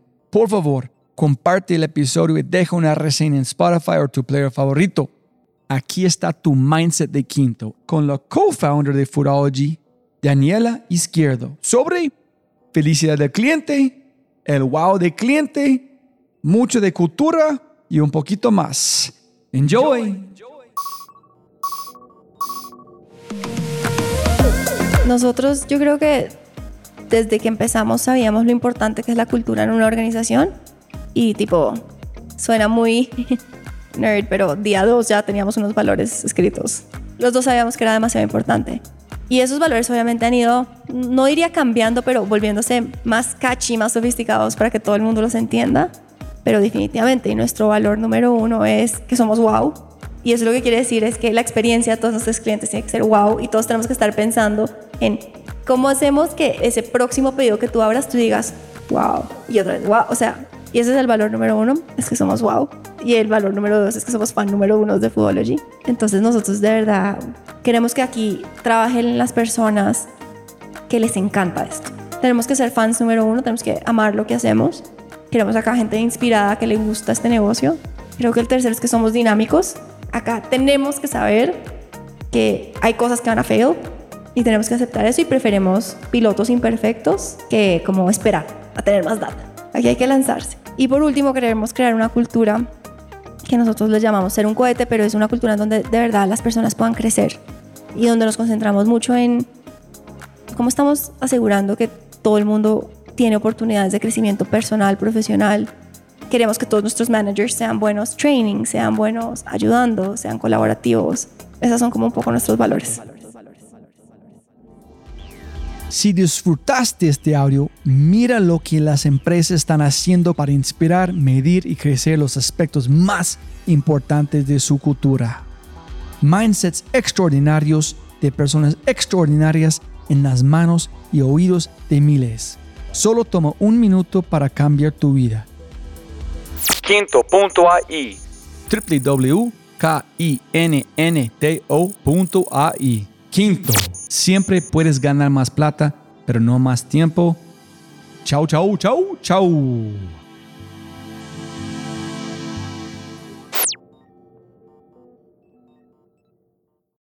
por 0.31 0.49
favor, 0.49 0.89
comparte 1.13 1.75
el 1.75 1.83
episodio 1.83 2.37
y 2.37 2.41
deja 2.41 2.75
una 2.75 2.95
reseña 2.95 3.35
en 3.35 3.41
Spotify 3.41 3.97
o 4.01 4.07
tu 4.07 4.23
player 4.23 4.49
favorito. 4.49 5.09
Aquí 5.67 6.05
está 6.05 6.33
tu 6.33 6.55
mindset 6.55 7.11
de 7.11 7.23
Quinto 7.23 7.75
con 7.85 8.07
la 8.07 8.17
co-founder 8.17 8.95
de 8.95 9.05
Foodology, 9.05 9.77
Daniela 10.21 10.85
Izquierdo 10.89 11.57
sobre 11.61 12.11
felicidad 12.73 13.17
del 13.17 13.31
cliente, 13.31 14.03
el 14.45 14.63
wow 14.63 14.97
del 14.97 15.13
cliente, 15.13 15.99
mucho 16.41 16.79
de 16.79 16.93
cultura 16.93 17.61
y 17.89 17.99
un 17.99 18.09
poquito 18.09 18.51
más. 18.51 19.13
Enjoy. 19.51 20.29
Nosotros 25.07 25.67
yo 25.67 25.77
creo 25.77 25.99
que 25.99 26.29
desde 27.11 27.39
que 27.39 27.49
empezamos 27.49 28.01
sabíamos 28.01 28.45
lo 28.45 28.51
importante 28.51 29.03
que 29.03 29.11
es 29.11 29.17
la 29.17 29.25
cultura 29.25 29.63
en 29.63 29.69
una 29.69 29.85
organización 29.85 30.49
y 31.13 31.33
tipo, 31.33 31.73
suena 32.37 32.67
muy 32.67 33.09
nerd, 33.97 34.25
pero 34.29 34.55
día 34.55 34.85
dos 34.85 35.09
ya 35.09 35.21
teníamos 35.23 35.57
unos 35.57 35.75
valores 35.75 36.23
escritos. 36.23 36.83
Los 37.19 37.33
dos 37.33 37.45
sabíamos 37.45 37.77
que 37.77 37.83
era 37.83 37.93
demasiado 37.93 38.23
importante. 38.23 38.81
Y 39.29 39.41
esos 39.41 39.59
valores 39.59 39.89
obviamente 39.89 40.25
han 40.25 40.33
ido, 40.33 40.67
no 40.91 41.25
diría 41.25 41.51
cambiando, 41.51 42.01
pero 42.01 42.25
volviéndose 42.25 42.87
más 43.03 43.35
catchy, 43.35 43.77
más 43.77 43.93
sofisticados 43.93 44.55
para 44.55 44.69
que 44.69 44.79
todo 44.79 44.95
el 44.95 45.01
mundo 45.01 45.21
los 45.21 45.35
entienda. 45.35 45.91
Pero 46.43 46.59
definitivamente, 46.59 47.29
y 47.29 47.35
nuestro 47.35 47.67
valor 47.67 47.97
número 47.97 48.33
uno 48.33 48.65
es 48.65 48.99
que 48.99 49.15
somos 49.15 49.39
wow. 49.39 49.73
Y 50.23 50.33
eso 50.33 50.45
lo 50.45 50.51
que 50.51 50.61
quiere 50.61 50.77
decir 50.77 51.03
es 51.03 51.17
que 51.17 51.31
la 51.33 51.41
experiencia 51.41 51.95
de 51.95 52.01
todos 52.01 52.13
nuestros 52.13 52.39
clientes 52.39 52.69
tiene 52.69 52.83
que 52.83 52.89
ser 52.89 53.03
wow 53.03 53.39
y 53.39 53.47
todos 53.47 53.67
tenemos 53.67 53.87
que 53.87 53.93
estar 53.93 54.13
pensando 54.13 54.69
en 54.99 55.19
cómo 55.65 55.89
hacemos 55.89 56.31
que 56.31 56.57
ese 56.61 56.83
próximo 56.83 57.33
pedido 57.33 57.59
que 57.59 57.67
tú 57.67 57.81
abras 57.81 58.09
tú 58.09 58.17
digas 58.17 58.53
wow 58.89 59.23
y 59.47 59.59
otra 59.59 59.73
vez 59.73 59.85
wow. 59.85 60.03
O 60.09 60.15
sea, 60.15 60.45
y 60.73 60.79
ese 60.79 60.91
es 60.91 60.97
el 60.97 61.07
valor 61.07 61.31
número 61.31 61.57
uno, 61.57 61.73
es 61.97 62.09
que 62.09 62.15
somos 62.15 62.41
wow. 62.41 62.69
Y 63.03 63.15
el 63.15 63.27
valor 63.27 63.53
número 63.53 63.79
dos 63.83 63.95
es 63.95 64.05
que 64.05 64.11
somos 64.11 64.33
fan 64.33 64.47
número 64.47 64.79
uno 64.79 64.99
de 64.99 65.09
Foodology. 65.09 65.57
Entonces 65.85 66.21
nosotros 66.21 66.61
de 66.61 66.69
verdad 66.69 67.17
queremos 67.63 67.93
que 67.93 68.01
aquí 68.01 68.43
trabajen 68.63 69.17
las 69.17 69.33
personas 69.33 70.07
que 70.87 70.99
les 70.99 71.17
encanta 71.17 71.63
esto. 71.63 71.91
Tenemos 72.21 72.47
que 72.47 72.55
ser 72.55 72.71
fans 72.71 73.01
número 73.01 73.25
uno, 73.25 73.41
tenemos 73.41 73.63
que 73.63 73.81
amar 73.85 74.15
lo 74.15 74.27
que 74.27 74.35
hacemos. 74.35 74.83
Queremos 75.31 75.55
acá 75.55 75.75
gente 75.75 75.97
inspirada 75.97 76.57
que 76.57 76.67
le 76.67 76.77
gusta 76.77 77.11
este 77.11 77.29
negocio. 77.29 77.77
Creo 78.17 78.31
que 78.31 78.39
el 78.39 78.47
tercero 78.47 78.73
es 78.73 78.79
que 78.79 78.87
somos 78.87 79.13
dinámicos. 79.13 79.75
Acá 80.11 80.43
tenemos 80.49 80.99
que 80.99 81.07
saber 81.07 81.55
que 82.31 82.73
hay 82.81 82.93
cosas 82.93 83.21
que 83.21 83.29
van 83.29 83.39
a 83.39 83.43
fail 83.43 83.75
y 84.33 84.43
tenemos 84.43 84.69
que 84.69 84.75
aceptar 84.75 85.05
eso 85.05 85.21
y 85.21 85.25
preferimos 85.25 85.97
pilotos 86.09 86.49
imperfectos 86.49 87.37
que 87.49 87.83
como 87.85 88.09
esperar 88.09 88.45
a 88.75 88.81
tener 88.81 89.03
más 89.03 89.19
data. 89.19 89.37
Aquí 89.73 89.87
hay 89.87 89.95
que 89.95 90.07
lanzarse. 90.07 90.57
Y 90.77 90.87
por 90.87 91.03
último, 91.03 91.33
queremos 91.33 91.73
crear 91.73 91.93
una 91.93 92.09
cultura 92.09 92.65
que 93.47 93.57
nosotros 93.57 93.89
le 93.89 93.99
llamamos 93.99 94.33
ser 94.33 94.45
un 94.45 94.55
cohete, 94.55 94.85
pero 94.85 95.03
es 95.03 95.13
una 95.13 95.27
cultura 95.27 95.57
donde 95.57 95.83
de 95.83 95.99
verdad 95.99 96.27
las 96.27 96.41
personas 96.41 96.75
puedan 96.75 96.93
crecer 96.93 97.37
y 97.95 98.07
donde 98.07 98.25
nos 98.25 98.37
concentramos 98.37 98.87
mucho 98.87 99.15
en 99.15 99.45
cómo 100.55 100.69
estamos 100.69 101.11
asegurando 101.19 101.75
que 101.75 101.89
todo 102.21 102.37
el 102.37 102.45
mundo 102.45 102.89
tiene 103.15 103.35
oportunidades 103.35 103.91
de 103.91 103.99
crecimiento 103.99 104.45
personal, 104.45 104.97
profesional. 104.97 105.67
Queremos 106.29 106.57
que 106.57 106.65
todos 106.65 106.83
nuestros 106.83 107.09
managers 107.09 107.53
sean 107.53 107.79
buenos 107.79 108.15
training, 108.15 108.65
sean 108.65 108.95
buenos 108.95 109.43
ayudando, 109.45 110.15
sean 110.15 110.39
colaborativos. 110.39 111.27
Esos 111.59 111.79
son 111.79 111.91
como 111.91 112.05
un 112.05 112.11
poco 112.11 112.31
nuestros 112.31 112.57
valores. 112.57 113.01
Si 115.91 116.13
disfrutaste 116.13 117.09
este 117.09 117.35
audio, 117.35 117.69
mira 117.83 118.39
lo 118.39 118.59
que 118.59 118.79
las 118.79 119.05
empresas 119.05 119.51
están 119.51 119.81
haciendo 119.81 120.33
para 120.33 120.53
inspirar, 120.53 121.11
medir 121.11 121.65
y 121.65 121.75
crecer 121.75 122.17
los 122.17 122.37
aspectos 122.37 122.87
más 122.87 123.37
importantes 123.67 124.47
de 124.47 124.61
su 124.61 124.77
cultura. 124.77 125.43
Mindsets 126.21 126.85
extraordinarios 126.93 127.97
de 128.21 128.31
personas 128.31 128.77
extraordinarias 128.85 129.81
en 130.07 130.23
las 130.23 130.43
manos 130.43 130.89
y 131.11 131.19
oídos 131.19 131.69
de 131.89 131.99
miles. 131.99 132.57
Solo 132.93 133.25
toma 133.25 133.51
un 133.59 133.77
minuto 133.77 134.21
para 134.21 134.47
cambiar 134.47 134.93
tu 134.93 135.11
vida. 135.13 135.45
Quinto.ai 136.87 138.17
www.kinnto.ai 138.71 139.51
Quinto, 143.31 143.71
siempre 144.09 144.61
puedes 144.61 144.99
ganar 144.99 145.29
más 145.29 145.49
plata, 145.49 145.95
pero 146.25 146.41
no 146.41 146.59
más 146.59 146.83
tiempo. 146.83 147.37
Chau, 148.25 148.45
chau, 148.45 148.75
chau, 148.75 149.17
chau. 149.21 149.49